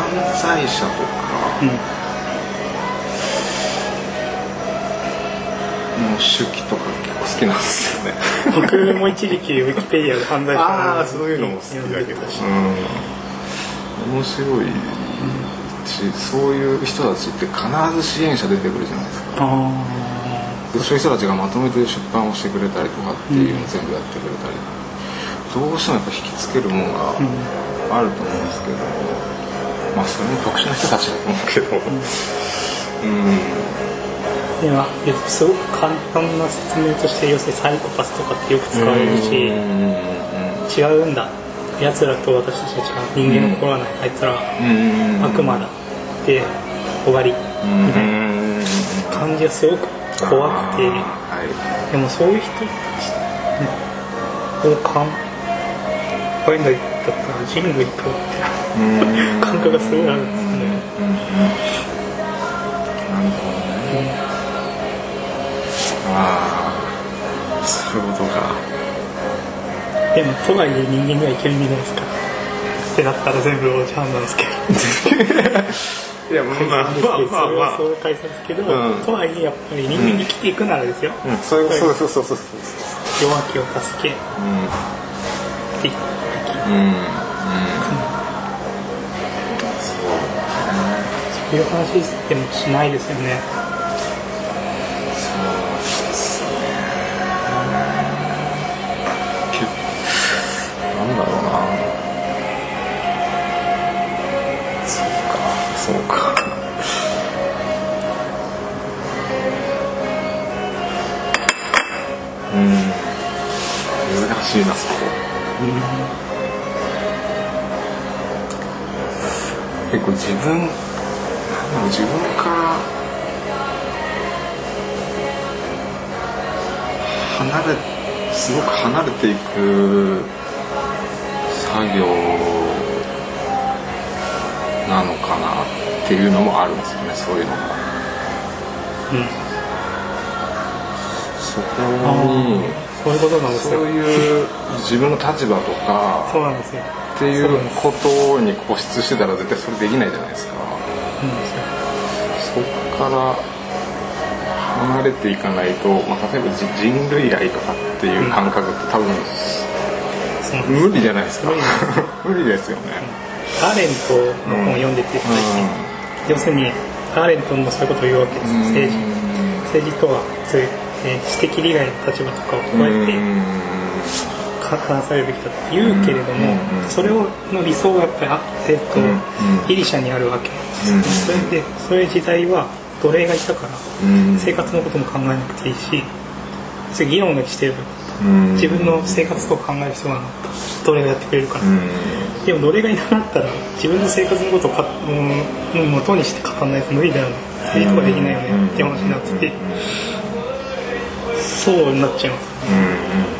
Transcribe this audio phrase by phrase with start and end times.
[0.00, 1.90] 犯罪者とか。
[6.00, 8.14] の手記とか結構好きなんですよね。
[8.54, 12.28] 僕も一時期ウィキペディアで犯罪者ああそういうのも好きだけど。
[12.30, 12.74] しうん。
[14.14, 14.66] 面白い
[15.84, 17.60] しそういう人たちって必
[17.94, 19.36] ず支援者出てくるじゃないですか。
[20.72, 24.54] そういう人たちがまとめて出版をしてくれたりとかっていうのを全部やってくれたり、
[25.52, 27.10] どうしてもやっぱ引きつけるものが
[27.98, 28.76] あると思うんですけど、
[29.96, 31.76] まあそれも特殊な人たちだと思うけど。
[31.76, 31.78] う
[33.08, 33.10] ん。
[34.60, 34.62] あ
[35.06, 39.46] いやすごく簡単な説明として要するにサイコパスとかってよく使われるし
[40.78, 41.30] 違うんだ。
[41.80, 42.84] 奴らと私たちは
[43.16, 44.64] 違う人間の心はないあいつらはう
[45.22, 45.66] ん悪魔だ
[46.26, 46.42] で
[47.04, 47.32] 終わり。
[47.32, 47.36] み
[47.92, 48.12] たいな
[49.18, 49.88] 感じがすごく
[50.28, 50.82] 怖くて。
[50.90, 50.98] は
[51.88, 51.92] い。
[51.92, 52.64] でもそういう人たち
[54.68, 55.06] を考
[56.52, 56.72] えだっ
[57.06, 58.10] たら人類かって
[59.40, 60.60] 感覚がすごいあるんですね。
[66.12, 66.14] あ
[67.62, 68.34] あそういうことか。
[70.14, 72.02] でもとはいえ人間にはいけるんじゃないですか？
[72.02, 74.50] ってなったら全部おじゃんなんですけど。
[76.30, 77.70] いやまあまあまあまあ。
[77.72, 78.68] はそう解散ですけど、うん
[79.04, 81.36] とはいえやっぱり人間に生きていくならですよ、うん。
[81.38, 82.42] そういうそうそうそうそうそ
[83.26, 84.08] う弱気を助け。
[84.10, 84.12] う
[85.82, 86.94] ていくんうんうん
[91.56, 91.92] いう話
[92.28, 93.40] でもしないですよね
[95.12, 96.50] そうですね
[100.96, 101.50] なんだろうな
[104.86, 105.38] そうか。
[105.76, 106.50] そうか。
[112.52, 112.60] うん
[114.28, 114.94] 難しいなそこ
[119.92, 120.89] 結構自分
[121.88, 122.76] 自分から
[127.38, 127.74] 離れ
[128.32, 130.22] すごく離れていく
[131.66, 132.06] 作業
[134.88, 135.62] なのかな
[136.04, 137.00] っていうのもあるんですよ。
[137.02, 137.56] ねそういうのが
[139.12, 139.26] うん
[141.40, 141.82] そこ
[142.26, 142.64] に
[143.02, 143.86] そういうことなんですそうよ。
[143.86, 144.46] いう
[144.80, 146.82] 自分の立場とかそうなんですよ。
[147.16, 150.54] っていうことに固執してたら絶対それできないじゃないですか
[151.20, 152.62] そこ
[152.96, 153.36] から
[154.80, 159.06] 離れていかないと、まあ、例えば人人類愛とかっていう感覚って多分
[160.42, 161.52] そうなん無理じゃないですか。
[162.24, 162.82] 無理ですよね。
[163.62, 164.14] アーレント
[164.48, 165.68] の本を読んでて最近、
[166.28, 166.72] 要するに
[167.14, 168.58] アーレントもそういうことを言うわけですよ。
[168.58, 168.98] 政治。
[169.78, 170.68] 政治とはそういう、
[171.04, 173.12] えー知的利害の立場とかを加えて
[174.78, 176.56] か話されるべきだって言うけれども、
[176.88, 179.20] それをの理想がやっぱりあって、えっとうん。
[179.68, 182.66] ギリシャにあるわけなんですよ、それでそういう時代は
[183.02, 183.72] 奴隷がいたから
[184.38, 186.02] 生活のことも考えなくていいし
[186.92, 190.50] それ議論がしてればよかった自分の生活とか考える必要がなかった。
[190.84, 191.64] 奴隷がやってくれるから、
[192.46, 197.36] でも奴隷がいなくなったら自分の生活のことをかもう元にして語らないと無理だよね。
[197.74, 198.66] 政治とかできないよね。
[198.72, 199.52] って話になってて。
[201.40, 202.46] そうなっちゃいます。
[202.48, 203.39] そ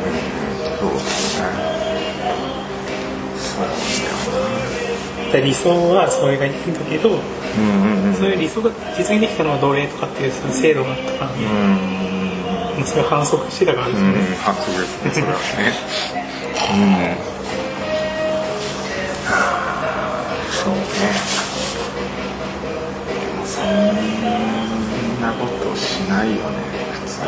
[5.31, 7.15] ですで理想はそれがいいんだけどよ
[7.57, 8.13] うんうん。
[8.15, 11.33] そういう理想が実現できたのは奴隷とかっていうそういう制度があったから、ま
[12.83, 15.05] あそれ反則してたからですよね、うん発です。
[15.05, 15.39] ねそれはね
[16.73, 16.75] う
[17.17, 17.31] ん。
[20.51, 20.81] そうね
[23.19, 23.65] でもそん。
[25.21, 26.41] なことしないよね
[26.93, 27.21] 普通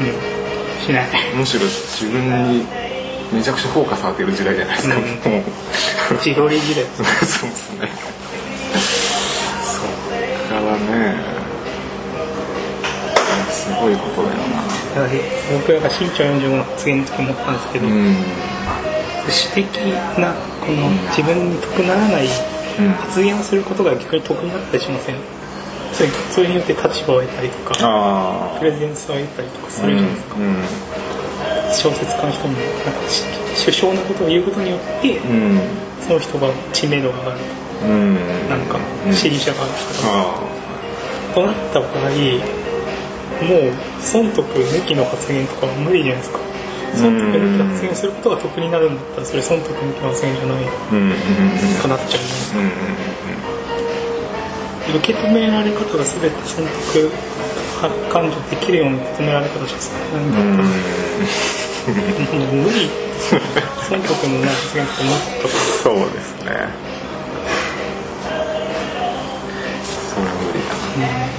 [0.00, 0.86] うん。
[0.86, 2.64] しないむしろ自分に
[3.32, 5.02] めちゃくちゃフォーカス当てる時代じゃないですか、うん。
[5.02, 5.42] もう
[6.14, 6.84] 自撮り時代。
[6.84, 7.88] そうですね。
[9.62, 11.40] そっからね。
[13.50, 15.20] すごいことだよなだから
[15.52, 18.16] 僕が身長45の発言の時思ったんですけど、うん
[19.28, 19.66] 私的
[20.18, 22.26] なこの自分に得ならない
[22.80, 25.16] うん発言をすることが逆に得になったりしません
[25.92, 31.19] それそれによって立場を得たりとかあプレゼンスを得たりとかすあるじゃないですか、うん
[31.72, 33.24] 小説家の人もなんかし
[33.64, 35.60] 首相なことを言うことによって、うん。
[36.00, 37.38] その人が知名度が上がる。
[37.84, 38.14] うん。
[38.48, 39.12] なんかうん。
[39.12, 40.40] 支持者があるとか、
[41.30, 41.90] あとなった場合
[43.40, 43.72] もう
[44.02, 46.38] 損得抜きの発言とかは無理じゃないですか。
[46.94, 50.64] 損得抜きの発言することが得になるんだったらそれ損得抜きの発言じゃない。
[51.80, 52.24] かなっちゃうん。
[52.24, 52.62] ですうん。
[52.62, 52.70] うん。
[54.98, 57.10] 受け止められ方が全て損得
[58.12, 60.56] 感情できるように受け止められ方しかされないん。
[60.58, 62.90] だった無理。
[63.88, 65.48] 全国のなんかもった
[65.82, 66.90] そうですね。
[70.08, 70.74] それは無理だ。
[70.96, 71.30] な、ね、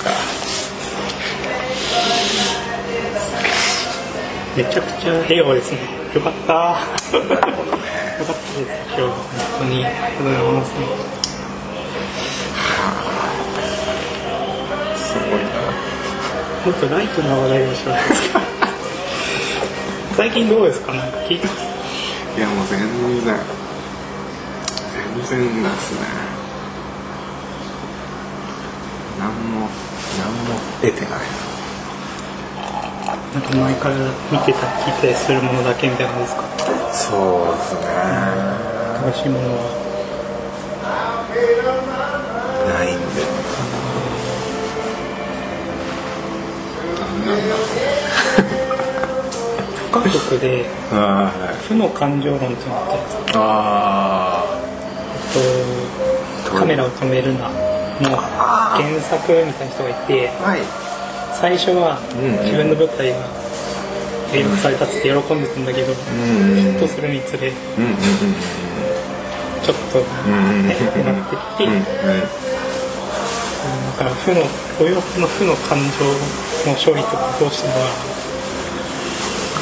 [0.00, 0.10] うか、
[4.56, 5.12] めちゃくちゃ
[5.54, 5.78] ですね。
[6.14, 6.52] よかった。
[7.16, 8.60] よかったです。
[8.88, 9.14] 今日本
[9.58, 9.84] 当に。
[9.84, 11.23] ただいま
[16.64, 18.02] もっとライトな話題をします
[20.16, 20.94] 最近どうですか？
[20.94, 21.60] なんか聞いてます？
[22.38, 23.36] いやもう全然
[25.14, 26.00] 全然ですね。
[29.18, 29.68] 何も
[30.18, 31.10] 何も得てない。
[33.34, 33.94] なんか前から
[34.30, 36.42] 見てたり聞いたりするものだけみたいなのですか？
[36.92, 37.16] そ
[37.52, 37.86] うですね。
[39.04, 39.83] 楽しいものは
[49.92, 51.56] 韓国ではい。
[51.68, 52.80] 負の感情論っていうのが
[53.34, 54.60] あっ
[55.36, 55.38] え
[56.46, 60.60] っとカメラを止めるなの原作みたいな人がいてあはい。
[61.34, 61.98] 最初は
[62.44, 63.16] 自分の舞台が
[64.34, 71.88] 映画されたっつって喜んでたんだけど、うんヒットするにつれちょっとうんうんえってなってきて、うんうんだ
[73.94, 74.42] から負の
[74.80, 75.84] お洋服の負の感情
[76.70, 77.80] の処理とかどうしてもは、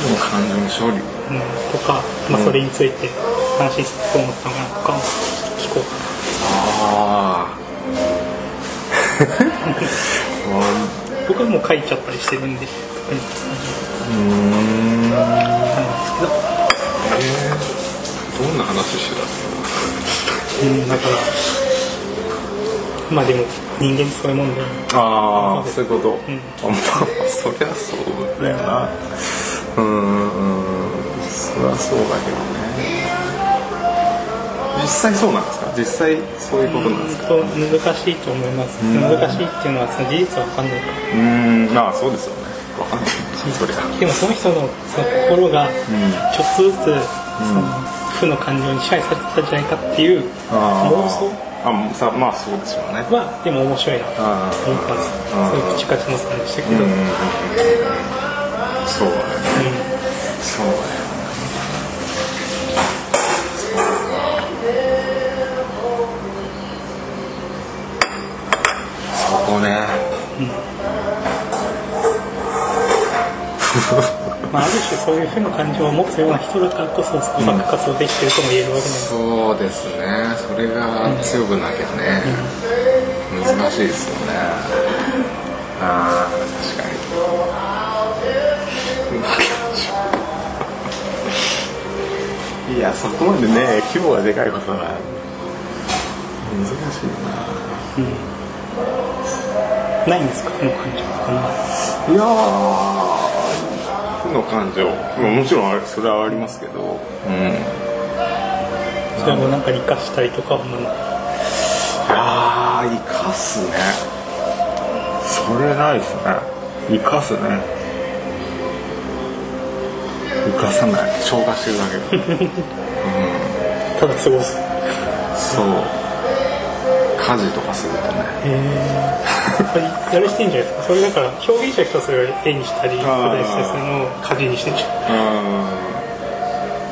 [0.08, 1.38] もう感情の処理うん、
[1.70, 3.08] とか、まあ、それについて
[3.58, 4.68] 話してどう思ったのかな。
[4.68, 4.92] とか
[5.58, 5.90] 聞こうか
[6.84, 7.50] ああ
[11.28, 12.66] 僕はもう書いちゃったりしてるんで。
[14.10, 15.10] うん。
[15.10, 15.18] なん。
[15.92, 16.32] ですけど
[18.48, 19.22] どんな話してた
[20.62, 21.16] うん、だから、
[23.10, 23.44] まあでも
[23.82, 24.60] 人間ってそういうもんで、
[24.94, 26.14] ああそういうこと、ん。
[26.14, 26.78] あまあ
[27.26, 27.98] そりゃそう
[28.42, 28.88] だよな。
[29.76, 30.38] うんう
[31.18, 33.10] んそりゃそうだけどね。
[34.82, 35.66] 実際そうなんですか？
[35.76, 37.28] 実際そういうことなんですか？
[37.28, 38.82] と難しいと思います。
[38.84, 39.00] ん。
[39.00, 40.92] 難しいっていうのはその事実は分かんないから。
[41.14, 41.74] うん。
[41.74, 42.42] まあそうですよね。
[42.78, 43.10] わかんない。
[43.58, 43.76] そりゃ。
[43.98, 44.54] でもその人の
[44.90, 47.62] その心がちょっとずつその
[48.20, 51.26] 負の感情に支配されてたんじゃないかっていうあ妄想
[51.64, 54.04] ああさまあそうでしょうねはでも面白いな。
[54.06, 54.96] とあ思ったん。
[54.98, 56.82] そういう口かちのさんでしたけど。
[56.84, 56.90] うん。
[56.90, 56.98] うん
[58.84, 59.22] そうだね
[60.42, 60.78] そうだよ。
[69.14, 69.86] そこね
[74.52, 79.08] まあ、ある種そういう負の感情を持つような人だからこそ創作活動できてるとも言えるわけなんです。
[79.08, 79.16] そ
[79.54, 80.36] うですね。
[80.36, 82.20] それが強くなきゃね、
[83.32, 84.32] 難しいですよね。
[85.80, 86.84] ああ確か
[92.72, 92.76] に。
[92.76, 94.78] いやそこまでね規模がでかいことは
[96.52, 97.06] 難しい
[100.08, 100.16] な。
[100.16, 100.50] いんですか？
[100.50, 100.98] 負の感情。
[102.12, 103.41] いやー
[104.22, 104.86] 負の感情。
[104.86, 106.80] まあもちろんそれはありますけど。
[106.80, 107.54] うん。
[109.20, 110.78] それもなんか理解したりとかはま
[112.08, 113.72] あ生かすね。
[115.24, 116.22] それないですね。
[116.90, 117.82] 生かすね。
[120.44, 121.00] 生かさない。
[121.22, 122.46] 消化してるだけ。
[123.94, 124.56] だ ただ過ごす。
[125.36, 125.66] そう。
[127.18, 128.24] 家事とかするとね。
[128.44, 128.50] へ
[129.38, 129.41] え。
[130.12, 130.82] やるしてんじゃないですか。
[130.84, 133.06] それだから表現者の人はそれを絵にしたり、あー。
[133.30, 134.88] 答えしてそれの家事にしてんじゃん。
[134.88, 135.12] う
[135.66, 135.68] ん。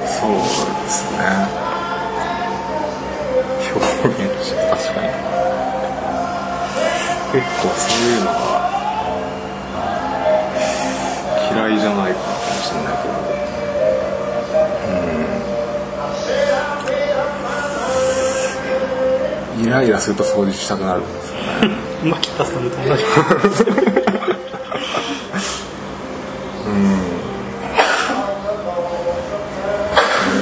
[0.06, 0.44] そうで
[0.88, 1.18] すね。
[3.70, 3.80] 表
[4.24, 5.08] 現者確かに。
[7.32, 8.34] 結構そういうのが
[11.52, 12.24] 嫌いじゃないかも
[12.60, 13.14] しれないけど。
[19.56, 19.64] うん。
[19.64, 21.39] イライラすると掃除したくなるんですよ
[22.04, 23.02] ね牧田さんと同じ。
[23.04, 23.70] それ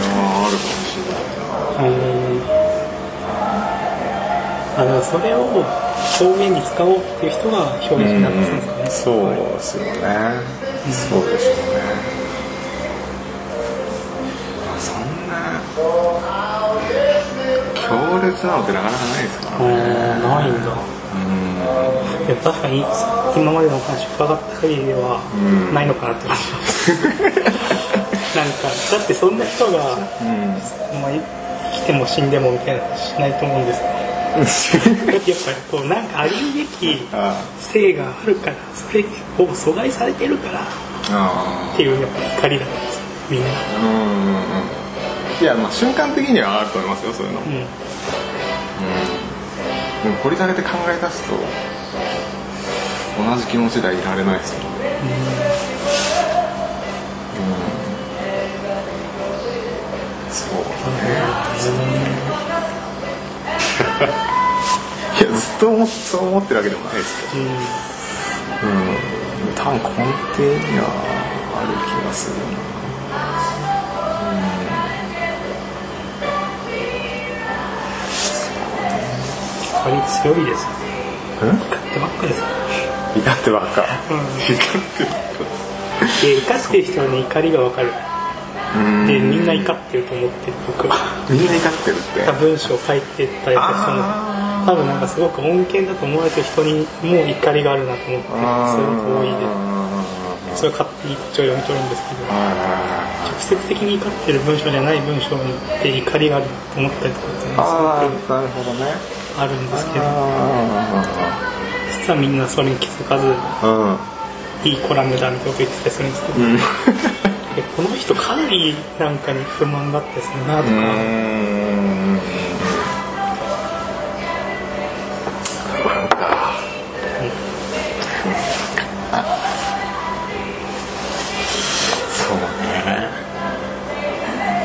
[0.05, 2.43] はあるかもしれないなうん。
[4.77, 5.37] あ、だからそれを
[6.21, 8.91] 表現に使おうっていう人が表現者になってたんですかね。
[8.91, 9.93] そうですよね、
[10.93, 11.81] そうでしょうね、
[14.67, 15.35] まあ、そんな
[17.75, 19.79] 強烈なのってなかなかないですからうん、ね
[20.23, 20.98] ないんだ。
[22.27, 22.85] いや確かに
[23.37, 26.91] 今までのお話伺った限りではうんないのかなって思います。
[28.37, 29.79] なんかだってそんな人が、うん
[31.01, 31.11] まあ、
[31.73, 33.85] 生きても死んでもみたいな話しないと思うんですよ。
[35.07, 39.01] だってやっぱりこうなんかあるべきあ性があるからそれ
[39.39, 40.63] を阻害されてるからっ
[41.11, 43.47] あていうやっぱ怒りだったんですよみんな。
[43.83, 44.89] うんうんうん
[45.41, 47.65] いやまあ瞬間的にはあると思いますよそういうの、うん、うん、
[50.03, 51.35] でも掘り下げて考え出すと
[53.19, 54.67] 同じ気持ちではいられないですよね、
[60.27, 61.09] うん、そうだね
[65.19, 67.51] いやずっとそう思ってるわけでもないですけど、うん、う
[69.51, 70.87] ん、多分根底には
[71.59, 72.88] ある気がするな
[79.89, 80.67] 怒り強いです。
[81.41, 82.43] 怒ってばっかです。
[83.17, 84.59] 怒ってばっか、 うん、怒っ
[84.97, 85.29] てばっか
[86.05, 87.89] 怒ってる人はね怒りがわかる。
[89.07, 90.97] でみんな怒ってると思ってる僕は。
[91.31, 92.33] みんな怒ってるって。
[92.33, 94.05] 文章を書いてたやつその
[94.67, 99.69] 多分なんかすごく恩恵だと思われてる人にも怒りがあるなと思ってすごく多いで
[100.55, 105.31] それを勝手にこっちを読み取るんですけど直接的に怒ってる文章じゃない文章
[105.83, 110.05] で怒りがあると思ったりとかっていうのはすごくあるんですけど。
[112.09, 113.35] 実はみんなそれに気づかず
[114.65, 116.59] いいコラムだみたいなこと言ってたりするんですけど、うん、
[117.77, 120.71] この人かなりなんかに不満があってするなとか。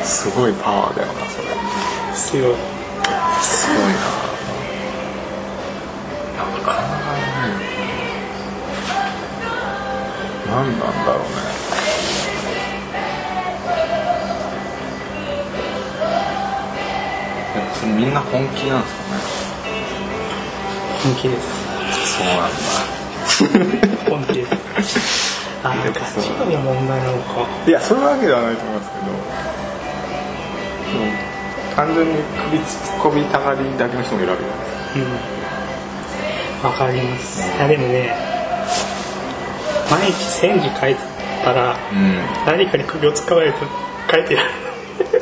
[0.05, 1.41] すごいパワーだよなそ
[2.37, 2.41] れ。
[2.41, 2.72] 強い
[6.37, 7.51] なかなかない
[10.47, 11.27] 何なんだろうね。
[17.55, 18.93] やっぱみんな本気なんです。
[18.93, 19.21] かね
[21.03, 21.43] 本気です。
[22.17, 22.55] そうなんだ
[24.09, 24.49] 本気です。
[25.63, 28.89] ああ価値観の問題なのかいやそういうわけではないと思います。
[28.91, 29.05] けど
[31.75, 32.13] 単純に
[32.45, 32.65] 首突っ
[32.99, 34.75] 込みたがりだけの人もいるわけじゃないです。
[34.93, 35.42] か、うん、
[36.71, 38.15] かります、いやでもね
[39.91, 41.01] 毎日戦時書いて
[41.43, 42.15] たら、うん、
[42.45, 43.59] 何かに首を突っ込まれると
[44.11, 44.41] 書いてる。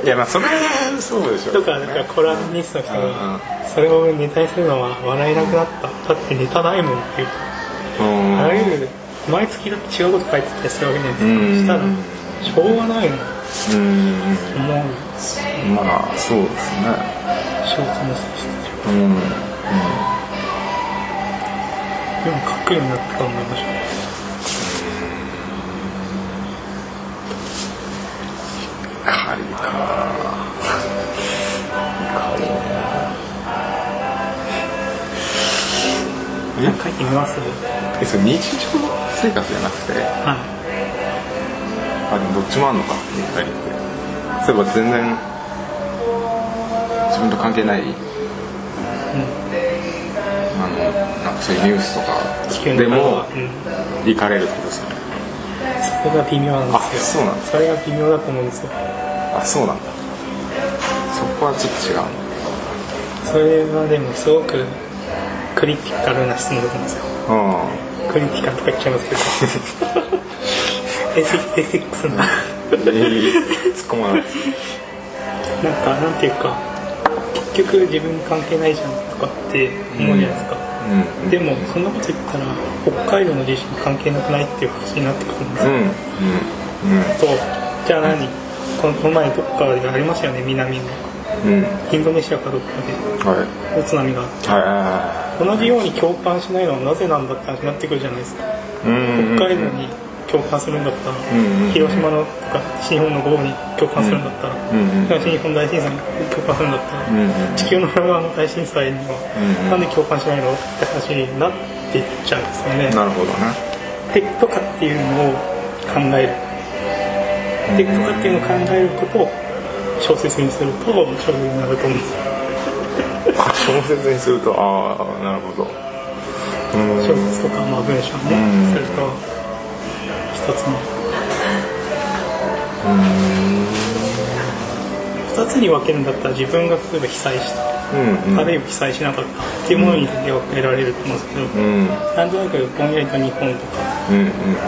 [0.03, 0.51] いやまあそれは
[0.99, 3.39] そうでしょう、ね、とかだからコラムニストの人が
[3.73, 7.27] それをネタにするのは笑えなくなった、だってネタないもんっていう。
[8.37, 8.87] あらゆる
[9.29, 11.81] 毎月だって違うこと書いてたりするわけじゃないですか、したら
[12.41, 14.83] しょうがないの思う
[15.75, 15.81] ま
[16.11, 16.87] あそうですね。
[17.69, 19.21] 承知の人たちうん、うん、
[22.23, 23.67] でも書くようになって考えましょう
[29.03, 29.61] 怒りか。
[32.01, 32.43] 怒り
[36.61, 37.39] ね書いてみます
[38.01, 38.67] えそれ日常
[39.21, 40.51] 生活じゃなくて、はい
[42.13, 42.93] あでもどっちもあるのか。
[42.93, 43.71] 二人って
[44.45, 45.17] そういえば全然
[47.07, 47.89] 自分と関係ない、うん、
[51.41, 53.25] そういうニュースとかでも
[54.05, 54.95] 行かれるってことですよね。
[56.03, 57.23] それが微妙なんですよ。
[57.23, 58.69] そうなんですそれが微妙だと思うんですよ。
[59.35, 59.83] あそうなんだ。
[61.13, 62.21] そこはちょっと違う。
[63.25, 64.65] それはでもすごく
[65.55, 70.11] クリティカルな質問だと思うんですよ、うん、クリティカルとか言っちゃいますけど。
[71.13, 72.23] エセエセックスな
[72.71, 72.87] 突っ
[73.87, 74.23] 込まない。
[75.61, 76.55] なんかなんていうか
[77.53, 79.69] 結局自分に関係ないじゃんとかって
[79.99, 80.57] 思うじゃないですか、
[80.91, 82.45] うん、でもそんなこと言ったら
[82.83, 85.61] 北海道の地震関係なくないっていう話になってくるんで。
[85.61, 85.65] す
[87.25, 87.37] よ、と
[87.87, 88.27] じゃあ何？
[88.81, 90.43] この前どっかでありましたよね？
[90.45, 90.83] 南の、
[91.45, 92.93] うん、インドネシアかどっかで、
[93.29, 98.43] はい、大津波があって、はい、同じように共感しないのはなぜなんだって話になってくるじゃないですか、
[98.81, 98.89] 北
[99.45, 99.87] 海道に
[100.31, 105.99] 共感するんだったら、うんうん、広島のとか西日本の豪雨に共感するんだったら、うんうん、東日本大震災に
[106.31, 111.51] 共感するんだったら、うんうん、地球の裏側の大震災には、うんうん、なんで共感しないのって話になっ
[111.91, 112.89] ていっちゃうんですよね。
[112.95, 113.51] なるほどね。
[114.13, 115.33] 敵とかっていうのを
[115.91, 116.33] 考える。
[117.77, 119.29] 敵とかっていうのを考えることを
[119.99, 122.31] 小説にすると小説になると思うんですよ。
[123.67, 125.91] 小説にするとああなるほど。
[126.71, 129.30] 小説とか、まあ、文章ね、すると
[130.51, 130.75] 2つに
[135.31, 137.63] 2つに分けるんだったら自分が例えば被災した、
[137.95, 139.35] うんうん、あるいは被災しなかったっ
[139.67, 143.79] ていうものに分けられると思うんですけど、うん、なんとなくぼんやりと日本とか、
[144.09, 144.59] うんうんうん、で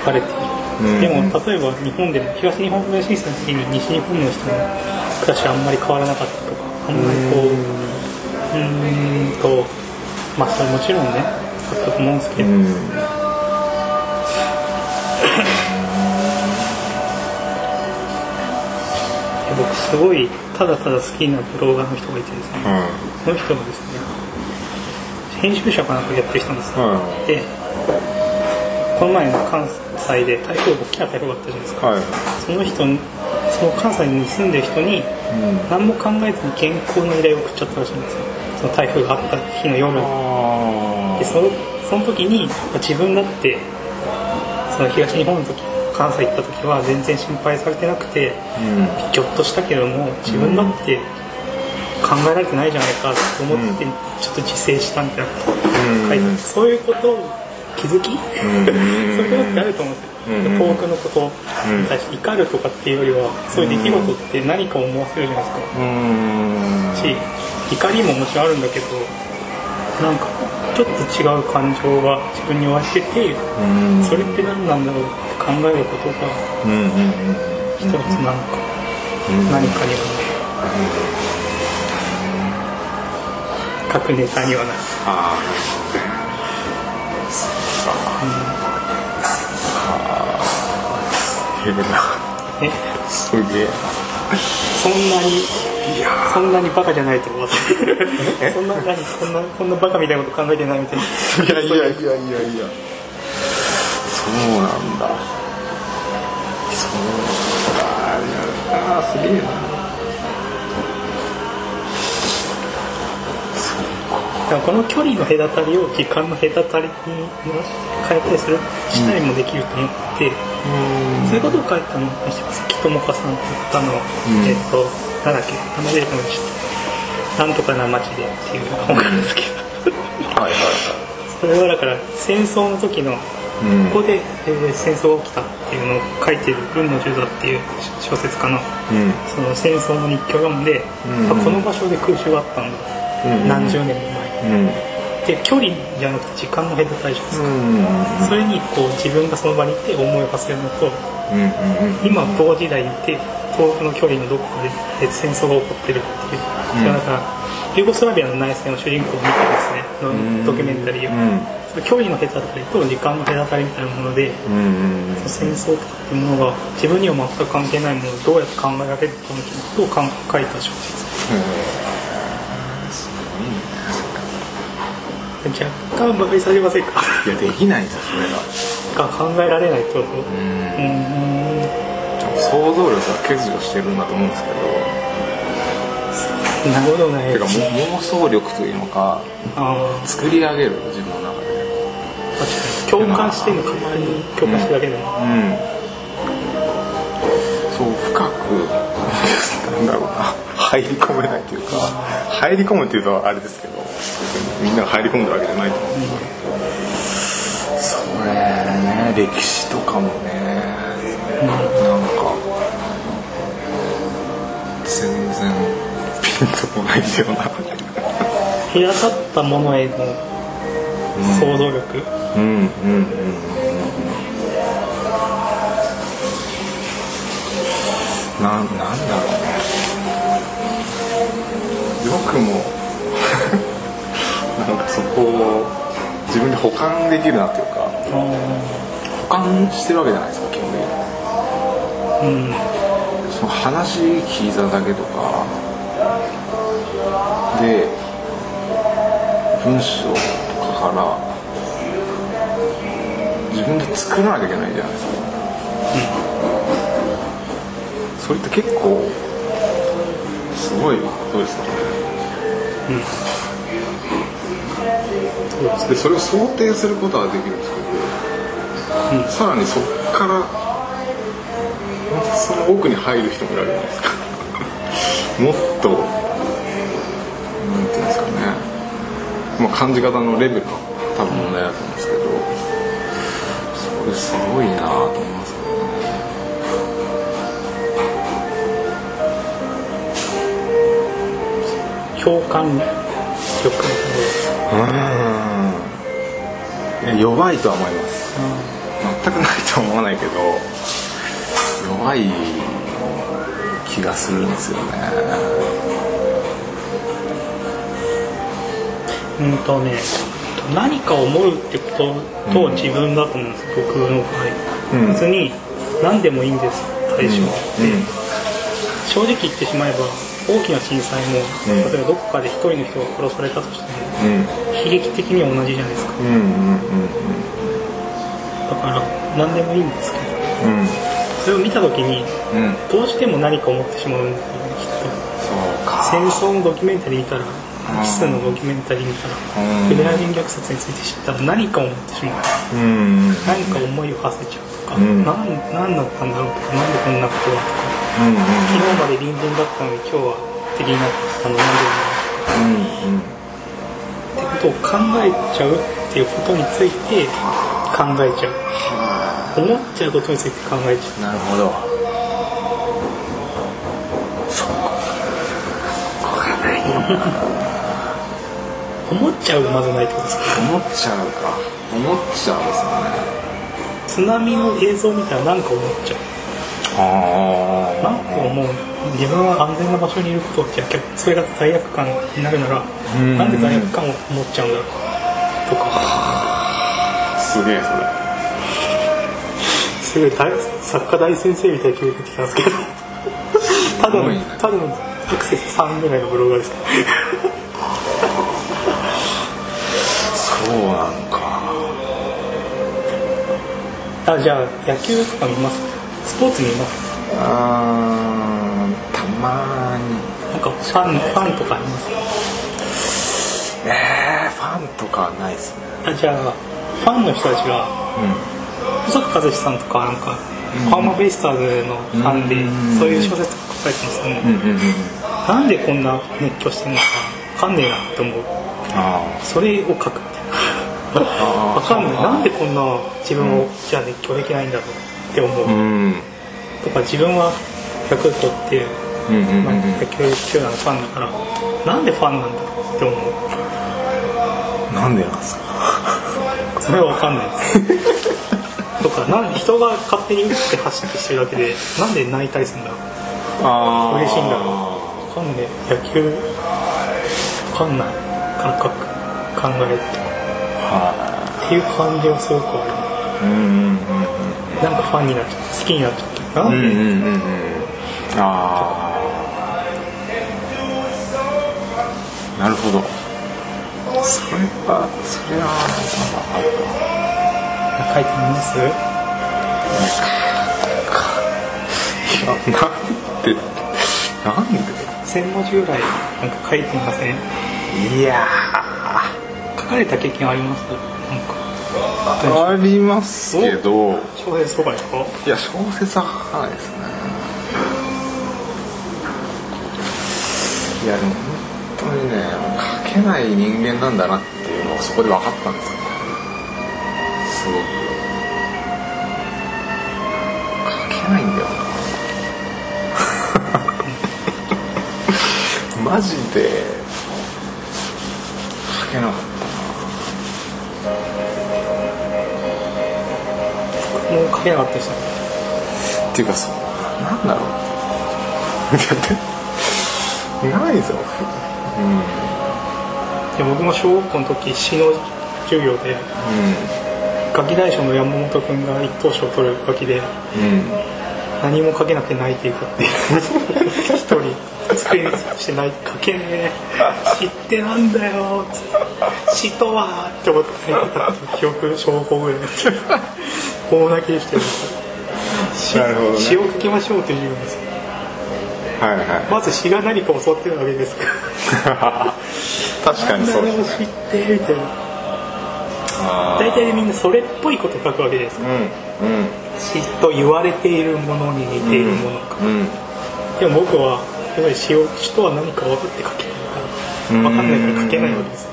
[0.00, 4.52] 分かれている、でも例えば日本でも東日本大震災の時に西日本の人の
[5.20, 9.06] 暮らしはあんまり変わらなかったとかあんまりこううん。
[9.42, 9.64] と
[10.38, 12.48] まあそれもちろんねあったと思うんですけど、
[19.56, 22.58] 僕すごいただただ好きなブロガーの人がいてですね、
[23.24, 24.00] その人がですね
[25.40, 27.42] 編集者かなんかやってる人なんですよ、で
[28.98, 31.80] この前の関西で台風大きな台風があったじゃないですか、
[32.46, 32.84] その人そ
[33.66, 35.02] の関西に住んでる人に
[35.70, 38.20] 何も考えずに健康の依頼を送っちゃったらしいんですよ。
[38.60, 39.94] その台風があった日の夜
[41.18, 41.50] でその
[41.88, 43.58] その時に自分だって
[44.76, 45.62] その東日本の時
[45.96, 51.00] 関西行った時は全然心配されてなくて、うん、ぎょっとしたけども自分だって
[52.04, 53.84] 考えられてないじゃないかと思って、
[54.20, 57.30] ちょっと自制したみたいなことを書いてある、そういうことを
[57.76, 59.96] 気づき、そういうことってあると思うん。
[59.96, 61.30] ですよ遠くのこと
[61.70, 65.70] に対して怒るとかっていうよりはそういう出来事って何か思わせるじゃないですか。
[66.98, 67.14] し
[67.70, 68.86] 怒りももちろんあるんだけど
[70.02, 70.26] なんか
[70.74, 73.34] ちょっと違う感情が自分に湧いてて
[74.02, 76.14] それって何なんだろうって考えることが
[77.78, 78.42] 一つなんか
[79.52, 79.98] 何かには
[83.92, 84.78] 各ネタにはなる。
[85.06, 85.38] ああ、
[88.42, 88.56] うん
[91.64, 91.82] げえな
[92.62, 92.70] え
[93.08, 93.66] すげえ
[94.82, 95.42] そんなに
[96.32, 102.66] そんなにバカじゃないと思うそんな何そんなこんなバカみたいなこと考えてないみたいないやいやいやいやいや
[104.06, 105.35] そうなんだ
[108.76, 109.76] だあすげえ。
[114.50, 116.92] なこの距離の隔たりを時間の隔たりに
[118.08, 118.58] 変えたりする
[118.90, 124.84] 自体もできると思って、うん、そういうことを書いたのが関智香さんという方の、うん、えっ、と
[125.26, 126.16] なんだっけ名前出てこ
[127.38, 129.46] ななんとかな街でっていう本があるんですけど。
[130.40, 131.06] はいはいはい。
[131.40, 133.16] それはだから戦争の時の
[133.92, 137.60] ここで、えー、戦争が起きたっていうのを書いてる文野十座っていう
[138.00, 138.58] 小説家の,、
[139.32, 140.84] その戦争の日記を読んで、
[141.30, 142.78] あこの場所で空襲があったんだ、
[143.48, 144.26] 何十年も前
[145.26, 150.92] で距離じゃなくて時間の隔たりじゃないですか、それにこう自分がその場にいて思いを馳せるのと、
[152.04, 153.18] 今同時代にいて
[153.56, 154.62] 遠くの距離のどこか
[155.00, 157.22] で戦争が起こってるっていう、うん、だから
[157.74, 161.40] ユーゴスラビアの内戦を主人公を見てですねのドキュメンタリーを、うん、
[161.82, 164.32] 距離の隔たりと時間の隔たりみたいなもので、
[165.26, 170.02] 戦争とかっていうものが自分には全く関係ないものをどうやって考えられるかみたいなことを書
[170.40, 171.04] いた小説、
[175.46, 175.54] 若
[175.96, 177.02] 干馬鹿にされませんか？
[177.26, 177.98] いやできないです
[178.94, 180.26] それがが考えられないってことうん。
[182.36, 184.56] 想像力が欠如してるんだと思うんですけど。
[186.66, 187.32] なるほどね。
[187.34, 189.20] てか妄想力というのか
[190.04, 191.22] 作り上げる自分
[192.90, 195.58] 共感してるの簡単に共感してるだけでも、うん、うん、
[197.76, 198.32] そう深く
[199.72, 200.46] なんだろうな。
[200.66, 201.68] 入り込めないというか
[202.28, 203.74] 入り込むっていうとあれですけど
[204.62, 206.10] みんなが入り込んでるわけじゃないと思うけど、
[207.80, 209.14] それね。
[209.16, 210.32] 歴史とかもね、
[211.40, 212.34] うん、なんか
[214.84, 215.54] 全然
[216.22, 217.44] ピンとこないんだよな。
[218.74, 219.92] 隔たったものへの
[221.40, 223.56] 想像力、うん、うんうんうん
[228.42, 228.92] ななんだろ
[229.26, 229.46] うね
[232.04, 232.52] よくも
[234.58, 235.66] なんかそこを
[236.26, 237.80] 自分で保管できるなっていうか
[239.22, 240.86] 保管してるわけじゃないですか基本的に、
[242.22, 245.46] うん、その話聞いただけとか
[247.60, 247.88] で
[249.64, 250.20] 文章と
[250.74, 251.25] かから
[253.56, 255.12] 自分で作らなきゃいけないじゃないですか、
[258.28, 259.08] うん、それって結構
[260.54, 261.70] すごいことですよね、
[262.90, 262.92] う
[263.32, 263.36] ん
[265.88, 267.86] でそれを想定することはできるんですけど、
[269.22, 270.44] うん、さらにそこから
[272.36, 274.08] その奥に入る人もいるわけじゃないですか。
[275.40, 275.98] もっとなん
[277.86, 278.30] ていうんですかね、
[279.60, 280.72] まあ、感じ方のレベルの
[281.16, 281.85] 多分問題だと思うんですけど。
[292.46, 292.84] けどね
[293.62, 293.90] 共感
[297.12, 298.34] うん弱いとは思います、
[299.24, 300.32] 全くないとは思わないけど
[301.88, 302.26] 弱い
[303.88, 304.86] 気がするんですよね
[309.40, 309.92] うんとね
[310.74, 314.24] 何か思うってことと自分だと思うんです、うん、僕の場
[314.96, 315.52] 合、うん、別に
[316.02, 316.82] 何でもいいんです
[317.16, 319.98] 対象は、うん、正直言ってしまえば
[320.46, 324.46] 大きな震災も、うん、例えばどこかで一人の人が殺されたとしても、うん、
[324.86, 327.10] 悲劇的には同じじゃないですか、うんうんうんうん、
[328.70, 329.02] だから
[329.36, 330.24] 何でもいいんですけど、
[330.70, 330.86] うん、
[331.44, 332.24] それを見た時に、
[332.90, 334.46] どうしても何か思ってしまうんだよね
[334.78, 335.10] きっと
[336.10, 337.44] 戦争のドキュメンタリー見たら
[337.94, 339.34] ナチスのドキュメンタリー見たら
[339.90, 342.34] ユダヤ人虐殺について知ったら何か思ってしまう、
[343.46, 350.32] 何か思いを馳せちゃうとか、うん、何何だったんだろうとかなんでこんなことはとか、うんうん、昨日まで隣人だったのに今日は
[350.78, 351.10] 敵になっ
[351.42, 351.84] たのなんで、
[352.56, 355.78] うんうん、ってことを考えちゃうっ
[356.12, 357.26] ていうことについて
[357.92, 358.52] 考えちゃう、
[359.62, 361.22] 思っちゃうことについて考えちゃう。
[361.22, 361.70] なるほど
[364.48, 364.68] そう
[366.24, 366.40] か。
[366.64, 366.80] ない
[369.10, 370.42] 思っちゃうがまずないってことですか？
[370.60, 371.52] 思っちゃうか。
[371.94, 373.12] 思っちゃうですよね。
[374.08, 376.18] 津波の映像見たら何か思っちゃう。
[376.98, 377.65] ああ
[378.02, 378.66] なんか思う
[379.18, 380.82] 自分は安全な場所にいることって
[381.16, 382.06] それが罪悪感
[382.36, 382.82] になるなら
[383.38, 384.84] なんで罪悪感を持っちゃうんだろう
[385.70, 385.82] とか。
[387.40, 387.96] すげえそれ。
[390.02, 390.30] すごい
[390.82, 392.70] 作家大先生みたいな気分出てきたんですけど。
[394.02, 394.98] ただのただの
[395.32, 396.70] アクセス3ぐらいのブロガーです。
[396.70, 396.76] か
[400.34, 400.86] そうなん
[401.30, 401.40] か。
[404.26, 405.76] あじゃあ野球とか見ます？
[406.26, 407.05] スポーツ見ます？
[407.38, 410.36] あたまに。
[410.52, 412.06] なんかファンファンとかあります？
[413.86, 415.84] えー、ファンとかないですね。
[416.06, 418.28] あじゃあファンの人たちが、うん、
[419.12, 424.78] 細木和志さんとかなんか、うん、ハーマベイスターズのファンで、うん、そういう小説書かれてますよね、うんうんうん、
[425.46, 427.04] なんでこんな熱狂してるのか
[427.54, 428.44] 分かんねえなって思う。
[429.42, 430.20] それを書く
[431.14, 432.12] わかんない。
[432.14, 434.86] なんでこんな自分をじゃあ熱狂できないんだろう
[435.32, 436.14] って思う、うん、
[436.84, 437.52] とか自分は
[438.10, 438.86] ヤクルトっていう、
[439.64, 441.30] まあ、野球球団のファンだから
[441.94, 443.20] なんでファンなんだろうって思う。
[444.94, 445.62] なんでなんですか？
[446.80, 447.46] それは分かんない。
[447.46, 447.52] で
[448.14, 452.96] すとかなんで人が勝手に打って走ってしてるだけでなんで泣いたりするんだろ
[454.12, 454.16] う。
[454.18, 455.34] 嬉しいんだろう。
[455.34, 456.22] 分かんない野球
[457.72, 458.08] 分かんない。
[458.62, 458.88] 感覚
[459.60, 460.26] 考えて。
[461.66, 462.70] っていう感じはすごくあ
[463.42, 463.46] る。
[463.46, 463.62] うんうんう
[463.92, 463.98] ん
[464.82, 467.40] なんかファンになっちゃって好きになっちゃったなうんうんうんうん。
[468.38, 468.40] あ
[472.58, 473.02] あなるほど。
[474.22, 475.64] それはそれは
[476.54, 476.64] ある
[478.08, 478.78] な書いてみます？
[478.78, 478.80] い
[482.46, 482.64] やなん
[483.42, 483.46] で？
[484.44, 484.78] なんで？
[485.26, 486.00] 千文字ぐらい
[486.40, 487.34] なんか書いてません？
[488.18, 488.46] いや
[489.78, 490.82] 書かれた経験あります？
[492.42, 494.18] ありますけど。
[494.36, 494.94] 小説とかい
[495.48, 496.96] や小説は書かないですね。
[501.04, 501.40] いやでも本
[501.98, 502.42] 当にね
[503.06, 506.04] 書けない人間なんだなっていうのがそこで分かったんですよね。
[507.52, 507.80] すごく。
[510.90, 511.68] 書けないんだよ
[516.04, 516.10] な。
[516.12, 517.06] マジで。
[519.06, 519.45] 書けなかった
[524.66, 525.10] けなかったです
[526.32, 526.74] っていうかそう。
[527.22, 527.66] なんだろう。
[530.68, 531.14] ないぞ。
[531.98, 532.20] うん。
[533.56, 535.12] で僕も小学校の時詩の
[535.64, 536.18] 授業で、うん、
[537.52, 540.22] ガキ大将の山本君が一等賞を取るガキで、うん、
[541.62, 543.10] 何も書けなくて泣いていくっていう。
[544.16, 544.42] 一人
[544.94, 546.70] 机にして泣いて書けねえ。
[547.38, 548.66] 知ってなんだよ。
[548.68, 548.88] っつって。
[549.54, 552.58] 詩とはって思って書いてた記憶小学校ぐらい
[553.90, 554.62] 大泣きしてる
[556.00, 557.74] なるほど、ね、詩を書きましょうという授業です。
[557.74, 557.80] よ
[559.00, 561.90] はいはい、まず詩が何か教わってるわけですか。
[561.90, 562.34] ら
[563.04, 565.06] 確かにそうです、ね、知ってみたいな。
[566.58, 568.66] 大体みんなそれっぽいこと書くわけですか。
[568.66, 568.88] ら、うんうん、
[569.78, 572.88] 詩と言われているものに似ているものか、うん、
[573.60, 574.20] でも僕は
[574.56, 576.80] やっぱり詩を詩とは何か分かって書けないか
[577.32, 578.68] ら分かんないから書けないわけです、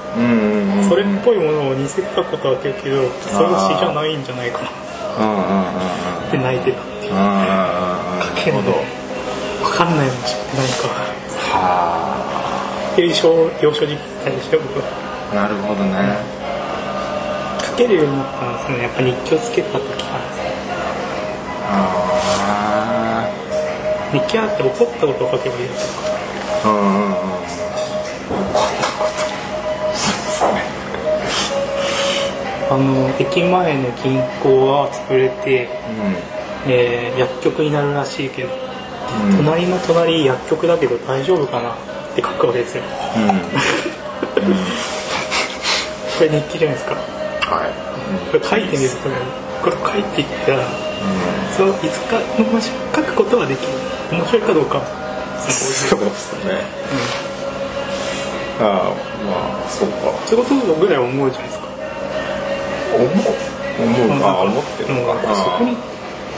[0.89, 4.83] それっぽいものを似せたことはできるけどそれが詩じゃないんじゃないかな
[5.13, 8.62] って泣いてたっていう書けんの。
[8.62, 10.88] 分かんないの知ってないか。
[10.88, 11.58] は
[12.95, 12.99] あ。
[12.99, 14.02] 幼少幼少時期
[14.41, 14.86] して僕は。
[15.34, 16.17] なるほどね、
[17.65, 18.84] 書けるようになったんですね。
[18.84, 20.19] やっぱ日記をつけた時から。
[21.65, 21.99] あ
[22.60, 23.30] あ
[24.12, 25.95] 日記あって怒ったことを書けばいいです
[26.62, 26.71] かう
[27.10, 27.12] ん
[32.73, 35.69] あの駅前の銀行は潰れて、
[36.65, 38.49] うん、えー、薬局になるらしいけど
[39.29, 41.73] うん、隣の隣薬局だけど大丈夫かな？
[41.73, 41.75] っ
[42.15, 42.83] て書くわけですよ、
[43.17, 43.23] うん。
[43.23, 43.29] うん、
[46.17, 46.95] これ日記じゃないですか？
[46.95, 47.69] はい、
[48.31, 48.95] これ書いてみると
[49.62, 50.57] これ書いていったら、
[51.55, 52.45] そういつかの
[52.95, 53.67] 書くことはできる。
[54.12, 54.81] 面白いかどうか
[55.38, 56.62] そうですね、
[58.62, 60.12] ああまあそうか。
[60.25, 61.52] そういうことぐらい思うじゃないですか
[62.95, 63.10] 思う。
[63.79, 65.15] 思うあ思ってるのか。
[65.27, 65.75] なそこに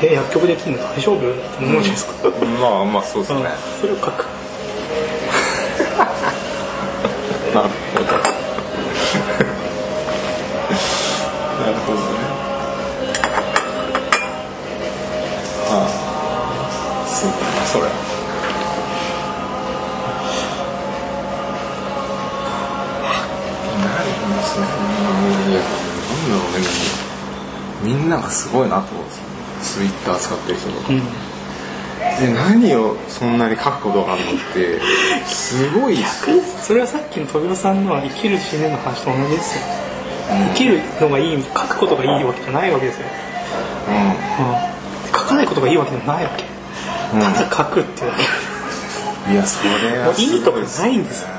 [0.02, 1.18] え薬局できるの大丈夫？
[1.18, 4.08] って思うじゃないですか、うん、まあまあそうですね、それを書
[28.56, 29.26] ごいなと思うんですよ。
[29.62, 34.80] ツイッター使ってる人とか、うん、で何をそんなに書くことがあるのって
[35.26, 39.64] すごいそれはさっきの富雄さんの生きる死ねの話と同じですよ、
[40.32, 43.08] うん、生きるのがいい書くことがいいわけじゃないわけですよ、
[43.90, 44.58] うん、うん、
[45.08, 46.44] 書かないことがいいわけじゃないわけ、
[47.14, 48.24] ただ書くっていうだけ。
[49.32, 51.30] いやそれは意味とかないんですよ。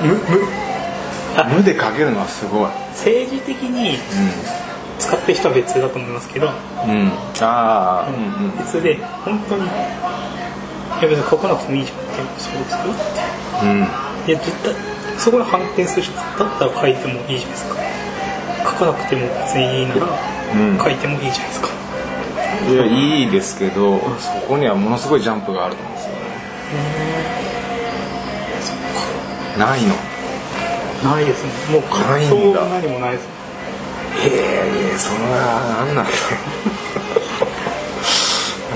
[0.00, 2.70] 無無無で書けるのはすごい。
[2.90, 3.98] 政治的に、
[5.08, 6.52] 使ってる人は別だと思いますけど、うん、
[7.40, 9.66] ああ、うん、別で本当にい
[11.00, 11.98] や別に書かなくてもいいじゃん。
[11.98, 13.82] ってそうですよって、うん、い
[14.32, 14.74] や絶対
[15.16, 16.24] そこに反転する人だっ
[16.58, 17.76] たら書いてもいいじゃないですか。
[18.64, 20.00] 書かなくても別にいいなら、
[20.84, 21.68] 書いてもいいじゃないですか。
[22.68, 26.18] いやいいですけどそこにはものすごいジャンプがあると思うんですよね。
[29.58, 29.94] ないの。
[31.02, 31.52] ないですね。
[31.72, 33.37] もう葛藤が何もないです
[34.20, 36.10] ええそれは何なんだ。
[36.10, 36.10] ろ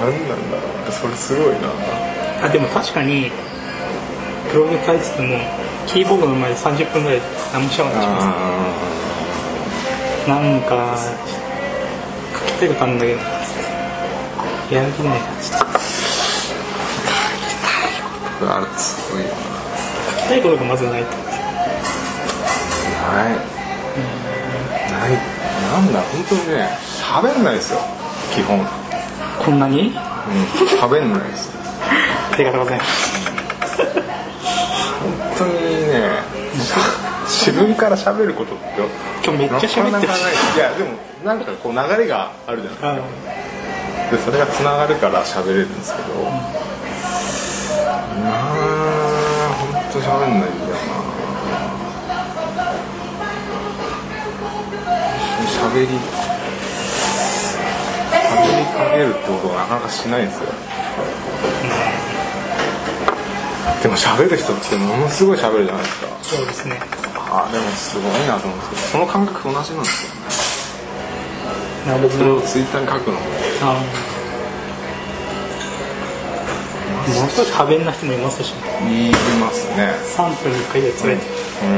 [0.09, 1.69] う何なんだろうそれすごいな。
[2.45, 3.31] あでも確かに
[4.53, 5.39] ブログ書いてても
[5.87, 7.21] キーボードの前で30分ぐらい
[7.53, 8.13] 何もしなかったしま
[10.25, 10.29] す。
[10.29, 10.97] なんか
[12.33, 13.21] 書きたいことあるんだけど
[14.71, 15.21] やる気ない。
[15.21, 15.81] なちょっと書き
[17.61, 17.85] たい
[18.39, 18.67] ことある。
[18.79, 19.33] すごいよな。
[19.33, 19.37] 書
[20.23, 21.23] きたいことがまずないとな
[23.29, 23.39] いない
[25.73, 26.69] なんだ本当にね
[27.01, 27.81] 喋んないですよ
[28.35, 28.61] 基本。
[29.43, 29.89] こんなに？
[29.89, 29.95] うん
[30.79, 31.51] 喋んないです。
[32.31, 33.23] ありがとうございます。
[35.01, 35.53] 本当に
[35.89, 36.11] ね
[37.25, 38.65] 自分から喋ることって
[39.25, 40.13] 今日めっちゃ喋ってる
[40.57, 40.91] いやでも
[41.25, 42.95] なんかこう流れがあるじゃないですか。
[44.11, 46.33] でそれがつながるから喋れるんですけど、うん、ま
[48.29, 50.72] あ本当喋んないんだ
[55.63, 55.91] 喋り喋
[58.59, 60.53] りかけるってことはなかなかしないんですよ、う
[63.79, 66.09] ん、でも喋る人ってものすごい喋るじゃないですか。
[66.23, 66.81] そうですね。
[67.15, 70.13] あでもすごいなと思うんですけどその感覚と同じなんですよ。
[70.15, 70.21] ね
[71.87, 72.11] なるほど。
[72.11, 73.21] それをツイッターに書くのも。
[73.63, 73.81] あ
[77.09, 78.53] ものすごい多弁な人もいますし。
[78.53, 78.59] ね
[79.11, 79.95] いますね。
[80.17, 81.27] 3分に1回で詰めて、
[81.63, 81.73] うん、う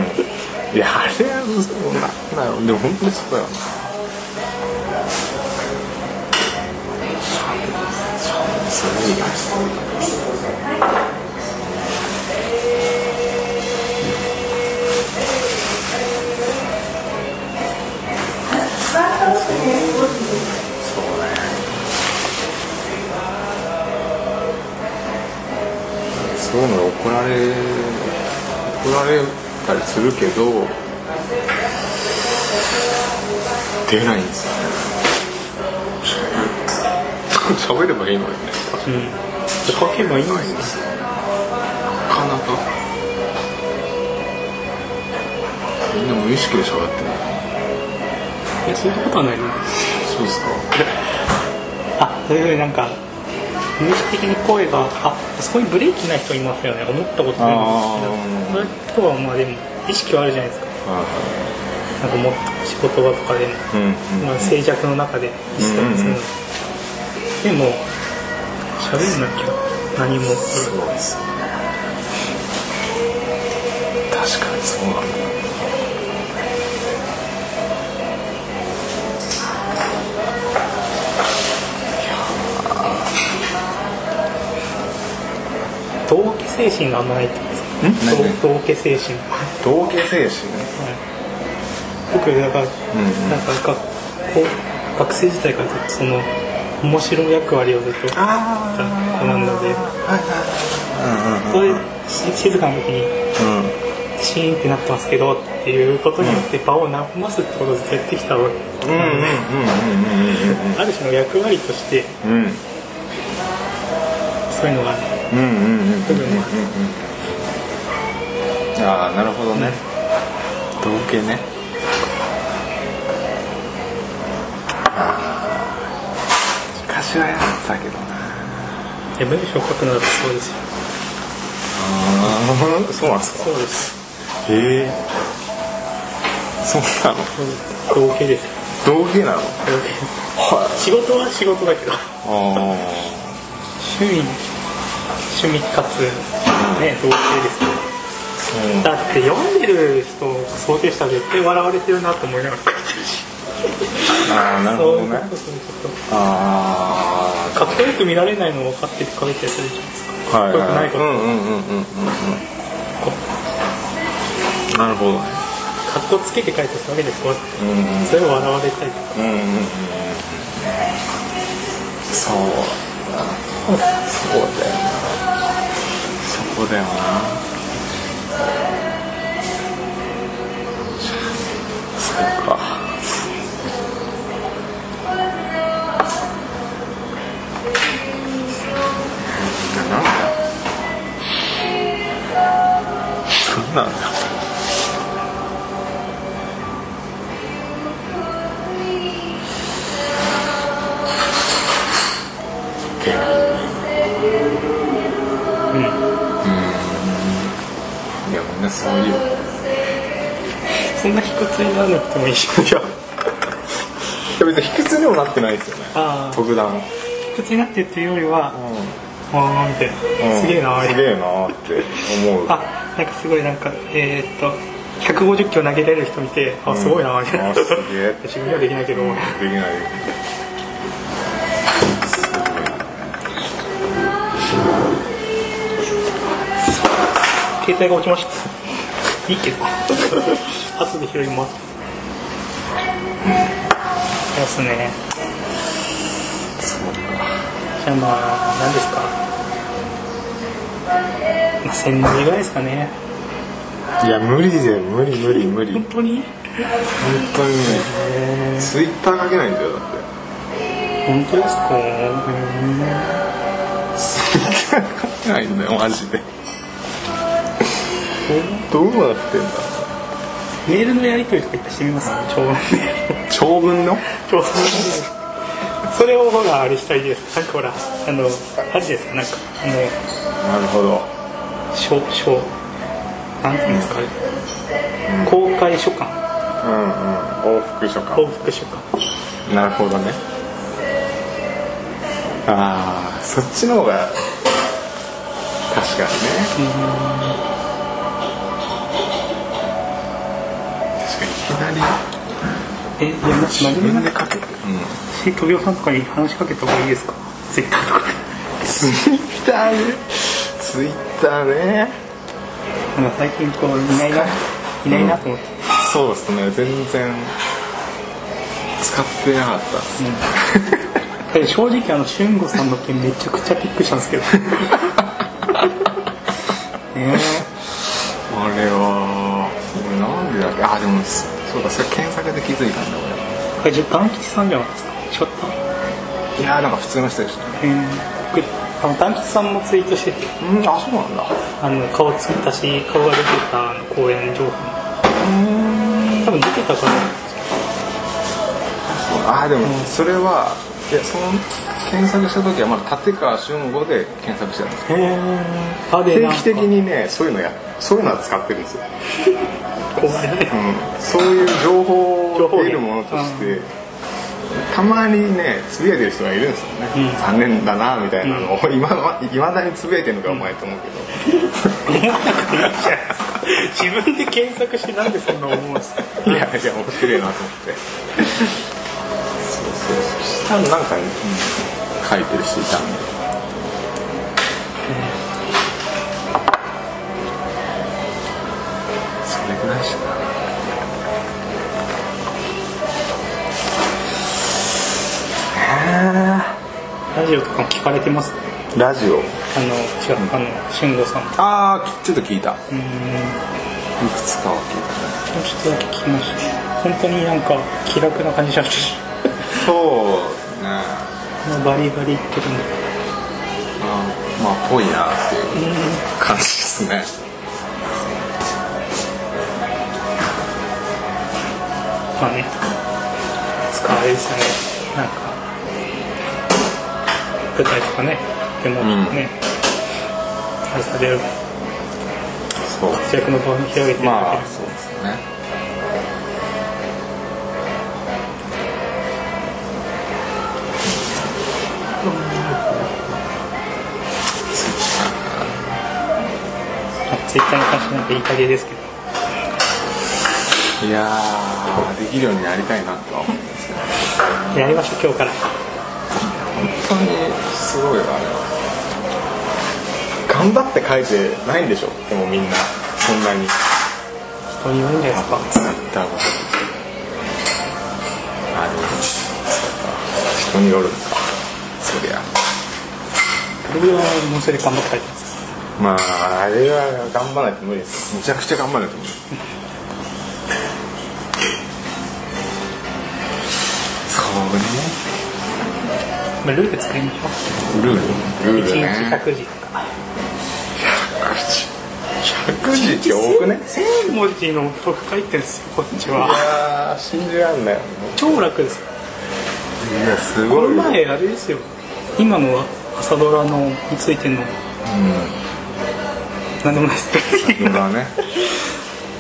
[0.75, 0.77] ん。
[0.77, 1.51] いやあれはそ
[1.91, 3.45] うなんだろうでも本当にそうだよ。
[3.45, 3.49] な
[9.05, 9.29] それ以外
[26.37, 27.35] そういうので怒られ
[28.85, 29.21] 怒られ
[29.67, 30.67] たりするけど
[33.91, 34.59] 出ないんですよね。
[37.69, 38.54] 喋ればいいのにね。
[38.85, 40.85] 書けばいいんですか。
[42.27, 42.53] なか
[45.95, 47.05] みんな無意識で喋ってる。
[48.67, 50.47] いやそんなことはないそうですか
[52.01, 52.89] あそういうふうになんか
[53.81, 56.85] 無意識的に声があそこにブレーキない人いますよね。
[56.85, 58.65] 思ったことないんですけど。
[58.97, 59.53] それとはまあでも
[59.89, 60.67] 意識はあるじゃないですか
[62.03, 62.33] なんかも
[62.65, 66.11] 仕事場とかでも、うんまあ、静寂の中で意識がする。
[66.11, 67.73] ので、でも
[68.95, 69.47] 喋んなきゃ。
[69.99, 70.25] 何も。
[70.29, 70.81] です確
[74.41, 75.03] かにそうなんだ。
[86.09, 87.09] 道家精神があん？
[87.09, 89.19] まないってことですか精神。
[89.65, 90.95] 道家精神、はい、
[92.13, 92.71] 僕だから、うん、
[93.31, 93.77] なんか学
[94.35, 94.47] 校
[94.99, 96.21] 学生時代からその
[96.85, 99.75] 面白役割をずっとた子なので。
[101.53, 101.75] それ
[102.09, 103.03] 静かな時に、
[104.23, 108.87] シーンってなってますけどっていうことによって場を和ますってことをずっとやってきたわけ。
[108.87, 109.27] なので
[110.79, 112.05] ある種の役割として、
[114.51, 115.01] そういうのがある
[116.07, 116.45] 部分もあ
[118.79, 118.87] る。
[118.87, 119.73] ああなるほどね、
[120.83, 121.39] 同系ね
[127.15, 127.99] 昔はやってたけど。
[127.99, 128.05] な
[129.19, 130.51] いや文章書くのだってそうです？
[130.51, 130.57] よ
[132.19, 133.21] ああそうなんですか？
[133.21, 133.95] そうです。
[134.51, 134.91] へえ
[136.65, 137.25] そうなの？
[137.95, 138.45] 同系です。
[138.85, 139.39] 同系なの？
[139.39, 139.95] 同系、
[140.57, 141.93] はい、仕事は仕事だけど。
[141.93, 144.27] ああ趣味
[145.39, 146.01] 趣味かつ
[146.81, 147.63] ね同系です。
[148.59, 150.35] ねだって読んでる人を
[150.67, 153.25] 想定したら絶対笑われてるなと思いながら書いてるし
[154.35, 155.21] ああなるほどね。
[156.11, 160.39] ああかっこよく見られないの分かってて書いてやつじゃないですか。
[160.39, 161.05] かっこよくないこと。
[161.05, 161.85] うんうんうんうんうん
[164.79, 165.19] なるほどね。
[165.95, 167.69] かっこつけて書いてたわけですよ、うん
[168.01, 169.15] うん、それを笑われたりとか。
[169.17, 169.39] うんうんうん。
[172.13, 174.89] そうそうだよな。
[176.27, 176.89] そこだよな。
[181.97, 182.74] そうか
[193.75, 193.87] な
[208.91, 209.15] ういう。
[211.03, 212.81] そんな卑屈にならなくてもいいしいや
[214.41, 215.85] 別に卑屈にもなってないですよね。
[216.35, 216.81] 特段。
[217.37, 218.55] 卑屈になってるっていうよりは、
[219.33, 221.83] うん、ああみたいな、うん、すげえなすげえなって
[222.27, 222.47] 思う。
[222.49, 227.55] あなんかすごいなんかえー、っと150キロ投げれる人見てあすごいなみたいな、うん、
[228.23, 229.09] 自分にはできないけど、で
[229.49, 229.65] きない。
[237.65, 239.33] 携帯が落ちました。
[239.33, 239.57] いいけど。
[240.79, 241.55] 後で拾います。
[244.37, 244.91] ですね。
[246.61, 247.01] そうか。
[247.85, 248.84] じゃあまあ何です
[251.85, 252.89] かまあ千0ぐらいですかね。
[254.05, 255.73] いや無理で無理無理無理。
[255.73, 256.17] 本当に？
[256.17, 256.25] 本
[257.37, 259.87] 当に無理ツイッターかけないんだよだって。
[261.07, 261.69] 本当ですか？
[263.97, 266.21] ツイッターかけないんだよマジで。
[268.73, 269.47] どうなってんだ？
[270.67, 272.11] メールのやり取りとかしてみます？
[272.35, 272.57] 長文
[273.31, 273.99] 長文の？
[274.31, 274.45] 長文
[275.93, 277.37] それをほらあれしたいです。
[277.37, 278.25] なんかほらあの
[278.75, 279.31] あれですかなんか。
[279.63, 279.73] あの
[280.53, 281.14] なるほど
[281.75, 282.41] 書書
[283.43, 284.03] なんていうんですか、う
[285.23, 286.11] ん、公開書簡。
[286.65, 286.89] うんうん。
[287.59, 288.17] 往復書簡。
[288.17, 288.83] 往復書簡
[289.55, 290.13] なるほどね。
[292.47, 294.11] ああそっちの方が
[295.75, 296.09] 確かにね、
[296.59, 296.65] うん。
[301.61, 301.77] なり
[303.01, 303.17] えいや
[303.49, 304.45] 自分でかけて
[305.27, 305.35] うん。
[305.35, 307.15] 飛びさんとかに話しかけた方がいいですか？
[307.53, 308.01] ツイッターとか
[308.65, 309.79] ツイッターね
[310.61, 310.93] ツイッ
[311.25, 311.89] ターね。
[312.97, 315.51] なんか最近こういないないないなと思って、うん、
[315.93, 316.51] そうですね。
[316.51, 317.15] 全然
[318.83, 321.39] 使ってなかった。
[321.41, 324.23] うん、正直あの俊吾さんの件めちゃくちゃびっくりしたんですけど。
[326.95, 327.19] ね。
[328.37, 329.49] あれは
[329.99, 330.63] なんでだっけ？
[330.63, 332.99] あでもそうだそれ検索で気づいたんだ
[333.65, 333.73] 俺。
[333.73, 335.25] これ団吉さんじゃないですか？
[335.25, 335.31] 違っ
[336.37, 337.73] たいやなんか普通の人でしたね。
[337.73, 337.75] へ
[338.41, 340.27] えあの団吉さんもツイートしてて。
[340.45, 341.25] うんあそうなんだ。
[341.63, 344.51] あの顔作ったし顔が出てたあの公演情報。
[344.51, 346.25] うん。
[346.27, 346.93] 多分出てたから。
[349.27, 350.55] ああでもそれは、
[350.93, 351.33] いやその
[351.91, 354.99] 検索した時はまだ立川俊吾で検索してたんですよ。
[356.05, 357.51] 定期的にねそういうのや
[357.81, 358.85] そういうのは使ってるんですよ。
[359.97, 360.29] 怖い。
[360.29, 363.63] ね、うん、そういう情報を得るものとして
[364.75, 368.59] たまにねつぶやいてる人がいるんですよね、うん、残念だなみたいなのを。
[368.69, 368.89] いま
[369.53, 370.95] だにつぶやいてるのかお前と思うけど。
[373.75, 376.03] 自分で検索してなんでそんな思うんですか？
[376.27, 377.75] いやいや面白いなと思って。
[379.45, 381.03] そうそうしたらなんか、ね、
[382.11, 382.99] 書いてる人いたんで
[397.17, 398.33] ラジオとかも聞かれてます？
[398.77, 399.19] ラジオ？
[399.19, 402.51] あの違うあの俊吾さんああちょっと聞いた。
[402.53, 402.79] うん。
[402.79, 404.89] いくつかは聞いた。
[405.39, 406.39] ねちょっとだけ聞きました。
[406.83, 407.57] 本当になんか
[407.87, 408.95] 気楽な感じしましたし。
[409.65, 410.69] そうね。
[411.65, 412.65] バリバリ言ってるんで。
[413.83, 414.03] あ
[414.43, 415.75] まあぽいなっていう
[416.19, 417.05] 感じですね。
[422.21, 422.45] まあね。
[423.73, 424.74] 使われですよね
[427.57, 428.19] 舞台とかね
[428.63, 429.29] でもね、
[430.75, 431.19] あれされる。
[432.81, 432.93] そう。
[432.93, 435.35] 活躍の場を広げてまあそうですよね。
[447.29, 448.79] ツイッターに関してなんか言いたげですけど。
[450.89, 453.75] いやーできるようになりたいなとは思うんですけ
[454.55, 454.61] ど。
[454.61, 455.31] やりましょう今日から。
[455.31, 457.24] 本当に
[457.75, 458.39] すごいよあれは。
[460.31, 461.89] 頑張って書いてないんでしょ？
[462.09, 462.55] でもみんな
[463.03, 463.49] そんなに。
[463.49, 465.39] 人によるんじゃないですか。
[465.51, 466.11] ツイッターが
[468.63, 469.91] あでもそうか
[470.51, 470.97] 人によるのか
[471.83, 472.23] そりゃ。
[473.73, 475.35] ブログはもうそれ頑張って書いてます
[475.83, 478.15] まああれは頑張らないと無理です。
[478.17, 479.09] めちゃくちゃ頑張らないと無理。
[484.09, 484.23] そう
[484.55, 484.63] ね
[486.45, 488.01] まあルール作りましょルール？
[488.59, 489.85] ルーう1日ルね100字とか。
[492.47, 492.95] 100字？
[492.95, 493.61] って多くね
[494.09, 497.75] ？1000文字のブログ書いてるんですよこっちいはやー信じらんない。
[497.75, 497.81] よ
[498.17, 498.87] 超楽ですよ。
[500.05, 501.59] いやすこのごい前あれですよ。
[502.19, 502.65] 今の
[502.99, 504.43] 朝ドラのについての。
[506.65, 507.11] 何でもないです。
[507.63, 508.07] うんだね。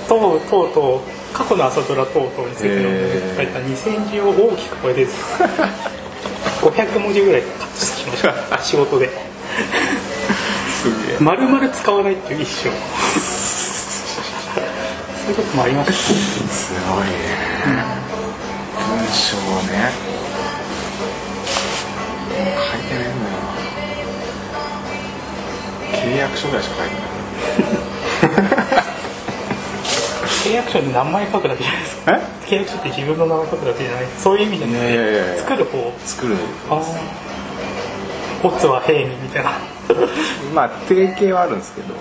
[0.08, 1.00] とうとうとう
[1.34, 2.84] 過去の朝ドラとうとうについての
[3.36, 5.42] 書いた2000字を大きく超えてです
[6.70, 7.42] 500文字ぐらい。
[7.42, 9.10] カットしました仕事で。
[10.82, 11.18] すげえ。
[11.20, 12.70] 丸々使わないっていう一生そ
[15.28, 17.12] ういうこともありましたすごいね。
[18.76, 19.36] 文章
[19.72, 20.14] ね。
[22.34, 22.40] 書
[22.78, 23.34] いてねえんだよ
[26.02, 27.04] 契約書ぐらいしか書いてない
[30.44, 32.12] 契約書で名前書くだけじゃないですか。
[32.12, 32.20] え？
[32.46, 34.06] 契約書って自分の名前書くだけじゃない。
[34.18, 34.76] そういう意味じゃない。
[34.76, 35.92] いやいやいや作る方。
[36.04, 36.36] 作る
[36.68, 36.82] ああ
[38.46, 39.52] オッズは平にみたいな。
[40.54, 41.94] まあ定型はあるんですけど。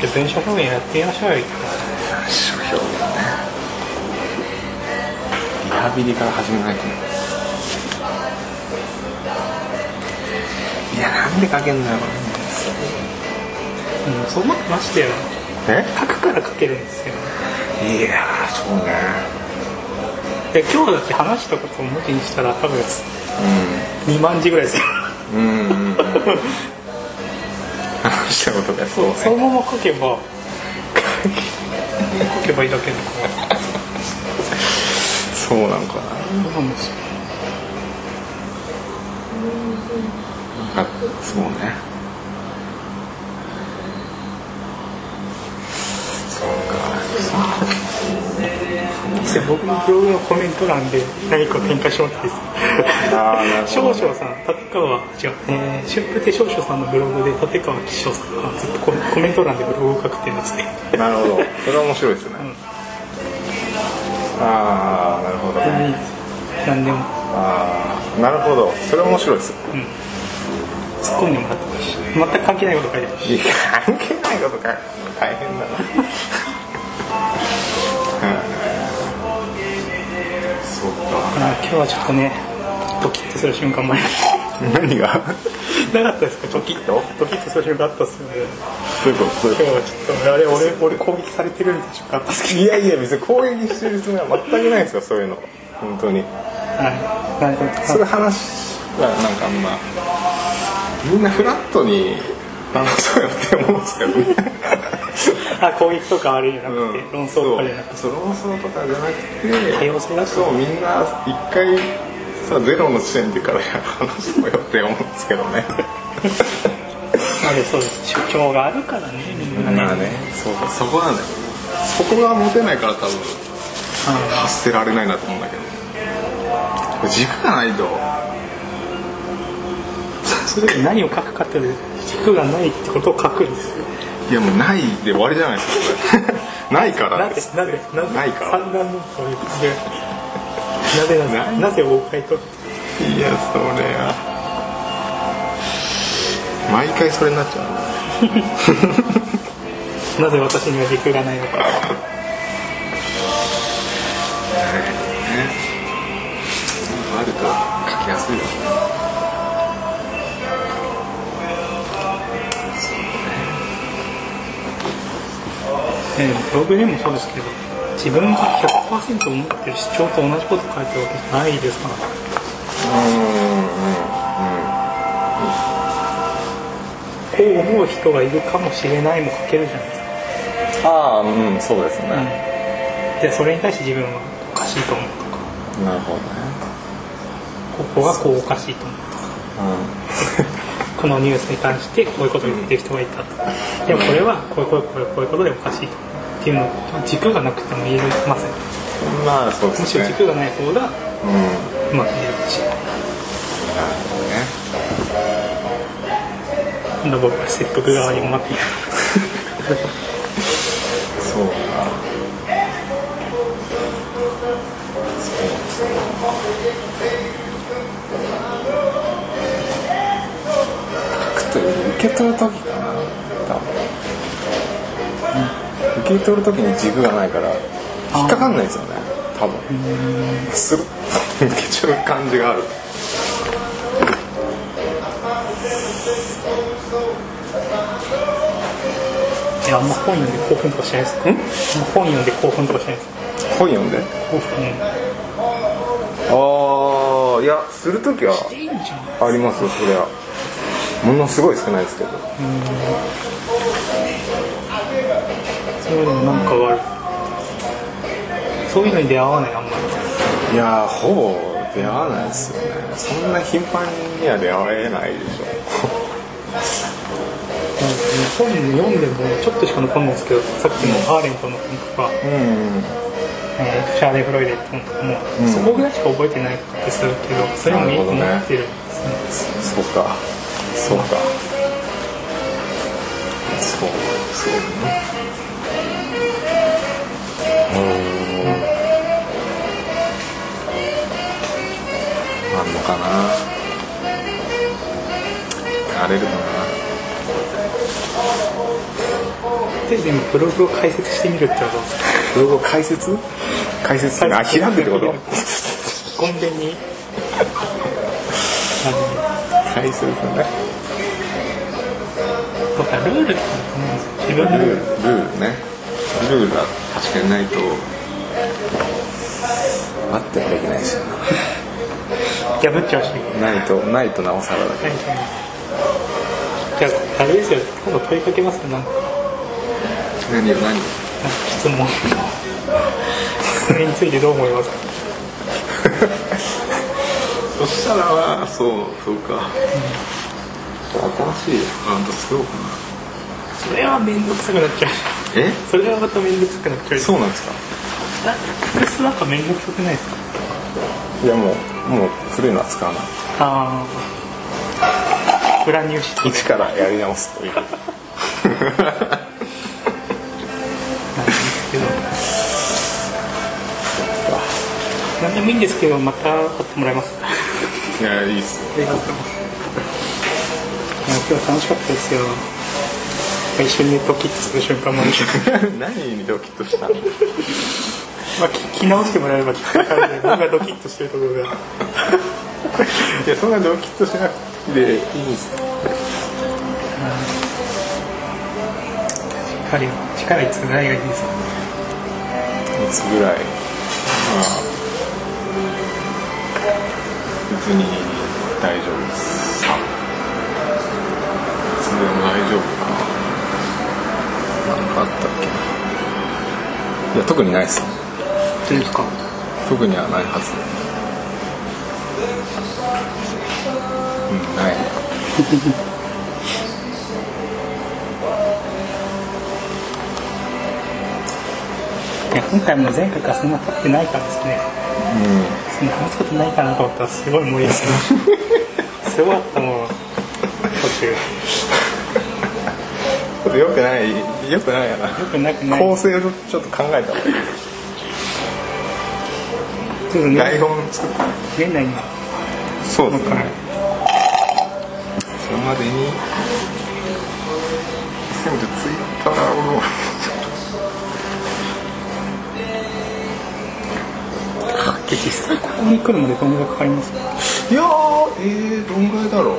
[0.00, 1.36] で文章表現やってみましょうよ。
[1.36, 1.46] 文
[2.28, 2.82] 章表現ね。
[5.66, 6.82] リハビリから始めないと。
[6.82, 6.94] ね
[10.98, 11.96] いやなんで書けんだよ
[14.06, 15.06] うんそう思ってましたよ。
[15.68, 15.84] え？
[16.00, 17.14] 書くから書けるんですよ。
[17.84, 18.92] いやーそうね。
[20.52, 22.78] で今日だけ話したことを文字にしたら多分
[24.06, 24.84] 2万字ぐらいですよ。
[25.34, 25.56] うんうんうん。
[25.56, 25.96] うん
[28.02, 30.18] 話したことがそうねそのまま書けば
[32.42, 32.96] 書けばいいだけの
[35.36, 36.94] そうなのかそうなんですよ
[41.22, 41.74] そうね
[46.28, 46.74] そうか
[49.48, 52.38] 僕のブログのコメント欄で何か展開してもらっていいで
[53.66, 54.06] す少々さん
[54.46, 55.00] 立川違う、
[55.48, 60.66] えー、春風亭少々さんのブログで立川吉祥さんがずっとココメント欄でブログを書くっていうのですね
[60.98, 61.38] なるほど。
[61.64, 62.32] それは面白いですね、
[64.40, 65.60] ああなるほど。
[65.60, 65.94] ね
[66.66, 66.98] 何でも。
[67.34, 68.72] ああなるほど。
[68.90, 69.52] それは面白いです。
[71.02, 71.64] 突っ込んでもらって
[72.14, 73.40] 全く関係ないこと書いてるし。
[73.86, 74.76] 関係ないことか
[75.18, 75.78] 大変だな
[81.12, 82.32] 今日はちょっとね
[83.02, 84.16] ドキッとする瞬間もありまし
[84.80, 85.20] 何が？
[85.92, 86.48] たなかったですか？
[86.48, 87.02] ドキッと？
[87.20, 88.34] ドキッとする瞬間あったっすよね。
[89.04, 89.48] どういうこと？
[89.48, 92.48] どういうこ今日はちょっとあれ俺俺攻撃されてるみたいな瞬間あったっす。
[92.48, 95.36] けといやいや別に攻撃してるつもりは全くないですよそういうの。
[95.80, 96.22] 本当に。
[96.22, 96.26] ど
[96.80, 97.86] はい。
[97.86, 99.76] そういう話はなんかあんま
[101.12, 102.16] みんなフラットに
[102.72, 104.24] 話そうよって思うんですけどね
[105.62, 107.12] あ 攻撃とかあれじゃなくて、うん。
[107.12, 107.96] 論争とかじゃなくて。
[107.96, 108.12] そう。
[108.12, 111.78] 論争とかじゃなくて多様性そうみんな一回
[112.48, 115.64] さゼロの地点でから話そうよって思うんですけどね。
[117.44, 118.14] まあでそうです。
[118.30, 120.10] 主張があるからねみんなね,、まあね。
[120.42, 120.88] そうそう。
[120.88, 121.26] そこなんだよ
[121.96, 123.08] そこが持てないから多分
[124.08, 125.62] あ発せられないなと思うんだけど。
[127.08, 127.84] 軸がないと。
[127.84, 127.88] ー
[130.46, 131.74] それで何を書くかっていう
[132.06, 133.84] 軸がないってことを書くんですよ
[134.32, 136.32] いやもうないで終わりじゃないですか。
[136.72, 137.18] ないから。
[137.18, 138.50] なんでですなんでなんでないから。
[138.52, 142.38] 三段のそういうなぜなぜなぜ崩壊とい
[143.20, 144.14] やそれや
[146.72, 147.62] 毎回それになっちゃ
[150.18, 151.64] うなぜ私には時空がないのか
[157.18, 157.38] あると
[157.90, 158.81] 書きやすいよ
[166.18, 167.46] えー、ブログでもそうですけど
[167.94, 171.94] 自分が100%思ってる主張と同じこと書いてるわけじゃないですから。
[177.32, 180.88] こう思う人がいるかもしれないも書けるじゃないですか。
[180.90, 182.08] ああうんそうですね、
[183.16, 184.20] うん、でそれに対して自分は
[184.52, 185.38] おかしいと思うとか。
[185.84, 186.22] なるほどね。
[187.78, 189.24] ここがこうおかしいと思うとか、
[190.42, 190.61] うん、
[191.02, 193.52] このニュースに関してこういうことを言ってる人がいたとか
[193.88, 195.94] でもこれはこういうこういうこういうこういうことでおかしいと。
[196.42, 196.68] っていうの
[197.06, 198.50] 軸がなくても言えません
[199.24, 199.84] まあそうですね。
[199.84, 200.90] むしろ軸がない方が
[201.92, 202.76] うまく言えるかもしれない、
[207.04, 208.58] 今度僕は説得側にうまくいく
[209.66, 210.11] そう
[222.02, 222.86] 受け取る時かな
[223.46, 223.62] 多分、
[226.02, 227.48] 受け取る時に軸がないから
[228.18, 228.88] 引っかかんないですよね。
[229.38, 229.54] 多分。
[230.52, 230.86] スルッ
[231.38, 232.62] と受けちゃう感じがある。
[239.74, 241.22] あんま本読んで興奮とかしないですか？
[241.94, 243.14] 本読んで興奮とかしないですか？
[243.58, 243.98] 本読んで？
[244.30, 244.48] 興奮
[246.28, 248.34] ああいやする時は
[249.20, 250.06] ありますよそりゃ
[251.04, 252.10] ものすごい少ないですけど。
[255.82, 256.78] そういうのなんかある。
[258.72, 259.54] そういうのに出会わない？
[259.54, 259.74] あんまり。
[260.54, 261.34] いやほぼ
[261.74, 262.68] 出会わないですよね。
[262.96, 263.86] そんな頻繁
[264.20, 265.44] には出会えないでしょ。
[268.38, 272.82] 本読んでもちょっとしか残んないですけどさっきのアーレントの本とか、うん。
[273.58, 274.80] えー、シャーレ・フロイデとかも、
[275.40, 278.60] うん、そこぐらいしか覚えてないかってするけどそれもいいと思ってる。
[278.60, 278.72] んで
[279.30, 279.82] すね。
[279.82, 279.84] そう。
[279.92, 280.16] か
[280.74, 281.04] そうか。
[283.60, 283.88] そう
[284.34, 285.02] そうね。
[287.74, 287.80] うん。
[292.58, 293.02] あんのかな。
[296.04, 296.36] あれるかな。
[299.88, 301.66] ででもブログを解説してみるってこと？
[302.34, 303.16] ブログを解説
[303.82, 305.14] 解説あ開くってこと？
[306.20, 306.74] 根源に
[309.74, 310.12] 解説ね
[312.76, 313.34] とかルール
[314.20, 314.66] 自分ルール。
[314.66, 315.54] ルールね。
[316.30, 316.64] ルールは
[316.94, 317.58] 確かにないと
[320.12, 320.96] あってもできないし
[322.62, 323.08] 破っちゃうし。
[323.40, 324.94] ないとないとなおさらだけど。
[326.78, 327.58] じゃああれですよ。
[327.84, 328.88] 今度問いかけますよなんか。
[330.32, 330.54] 何何
[331.58, 331.86] 質問。
[333.66, 334.76] それについてどう思いますか？
[334.76, 334.91] そ
[337.72, 338.70] したらそう
[339.04, 339.40] そうか、うん、
[341.42, 342.58] 新しいアカウント作ろうかな。
[343.62, 344.90] それは面倒くさくなっちゃう。
[345.36, 345.50] え？
[345.70, 347.00] それはまた面倒くさくなっちゃう。
[347.00, 347.52] そうなんですか？
[348.26, 350.16] だ複数なんか面倒くさくないですか？
[351.24, 351.54] いやもう
[351.90, 353.02] もう古いのは使わない。
[353.40, 353.84] あ
[354.80, 357.52] あブランニューシ一からやり直すという。
[365.22, 367.12] 何でもいいんですけどまた会ってもらえます
[368.02, 368.58] いやいいっす。
[368.74, 369.00] ありがとう
[371.30, 372.20] 今日楽しかったですよ。
[373.64, 375.10] 一緒にドキッとする瞬間もある
[375.78, 376.94] 何にドキッとしたま
[378.46, 381.50] あ聞き直してもらえれば分かる僕がドキッとしてるところが。
[383.26, 384.32] いやそんなドキッとしなく
[384.72, 384.98] ていいで
[385.36, 385.50] す。
[389.70, 389.86] 力
[390.18, 391.28] 力いつぐらいがいいですか？
[392.88, 393.36] いつぐらい？
[393.36, 393.38] ま
[394.42, 394.61] あ
[397.74, 397.84] に
[398.62, 399.66] 大丈夫ですい
[401.82, 402.66] つでも大丈夫か。
[404.68, 405.46] 何かあったっけ？
[407.16, 407.82] いや特にないっす。
[408.70, 409.02] いいですか？
[409.68, 410.52] 特にはないはず。
[414.32, 414.72] うんない。
[422.32, 424.58] いや今回も前回からそんな経ってないからですね。
[425.26, 425.61] うん
[426.10, 427.82] すことないかなと思ったらすごいす
[429.22, 429.94] ごかったもん途
[431.00, 431.12] 中。
[433.58, 434.10] よくない
[434.50, 435.08] よくないやな。
[435.08, 435.80] よくなくない？
[435.80, 436.98] 構成をちょっと考えた方が
[440.28, 441.16] いい台本作って
[441.58, 441.90] 年内に。
[442.88, 443.44] そうですね。
[445.46, 445.90] それまでに
[455.82, 457.10] ここに来るまでどんぐらいかかります？
[457.72, 457.86] いやー
[458.38, 459.56] えー、どんぐらいだろう。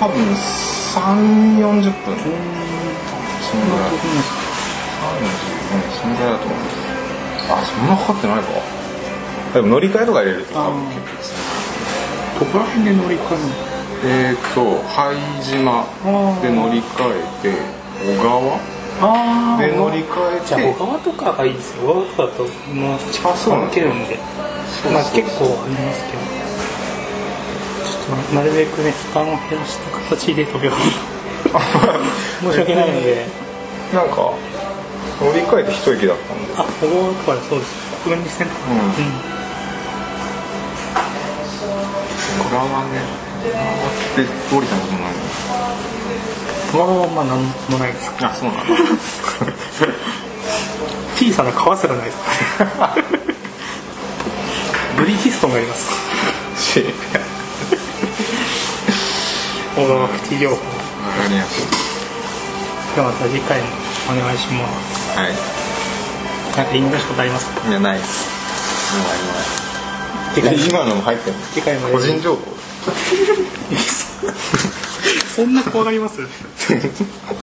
[0.00, 4.02] 多分3 4 0分そんぐらい30
[6.00, 6.74] そんぐらいだと思います。
[7.48, 8.48] あそんなかかってないか。
[9.54, 11.32] でも乗り換えとか入れると多分結構です
[12.40, 13.54] どこら辺で乗り換えるの？
[14.04, 15.86] えっ、ー、と拝島
[16.42, 17.54] で乗り換えて
[18.04, 18.58] 小川あ
[18.96, 20.46] で乗り換えて。
[20.46, 21.90] じゃあ小川とかがいいですよ。
[21.90, 24.18] 小川とかだともう近くけるんで。
[24.92, 26.22] まあ結構ありますけど。
[27.84, 30.76] ちょっとなるべくね負担を減らした形で飛び降り
[32.40, 33.26] 申し訳ないので。
[33.92, 34.16] なんか
[35.20, 36.54] 乗り換えて一息だったんで。
[36.56, 37.74] あ小川とかでそうです。
[38.02, 38.60] 国分寺線とか。
[38.70, 38.78] うん。
[38.78, 38.86] うん。
[42.40, 45.12] 小川ね回って降りたことない
[46.72, 47.38] 小川はまあなん
[47.70, 48.66] もないですあそうなんだ
[51.16, 52.18] 小さな川すらないです。
[54.98, 55.88] ブリヂストンがあります
[60.38, 60.66] 情報わか
[61.28, 61.64] りやすい
[62.94, 63.66] ではまた次回も
[64.10, 64.66] お願いしま
[65.14, 65.18] す。
[65.18, 65.32] はい。
[66.56, 67.46] なんか言い残したことあります？
[67.50, 68.26] かいやないです。
[68.96, 69.14] もうあ
[70.42, 71.36] ります今のも入ってる
[71.92, 72.40] 個人情報
[75.36, 76.22] そんな怖がります？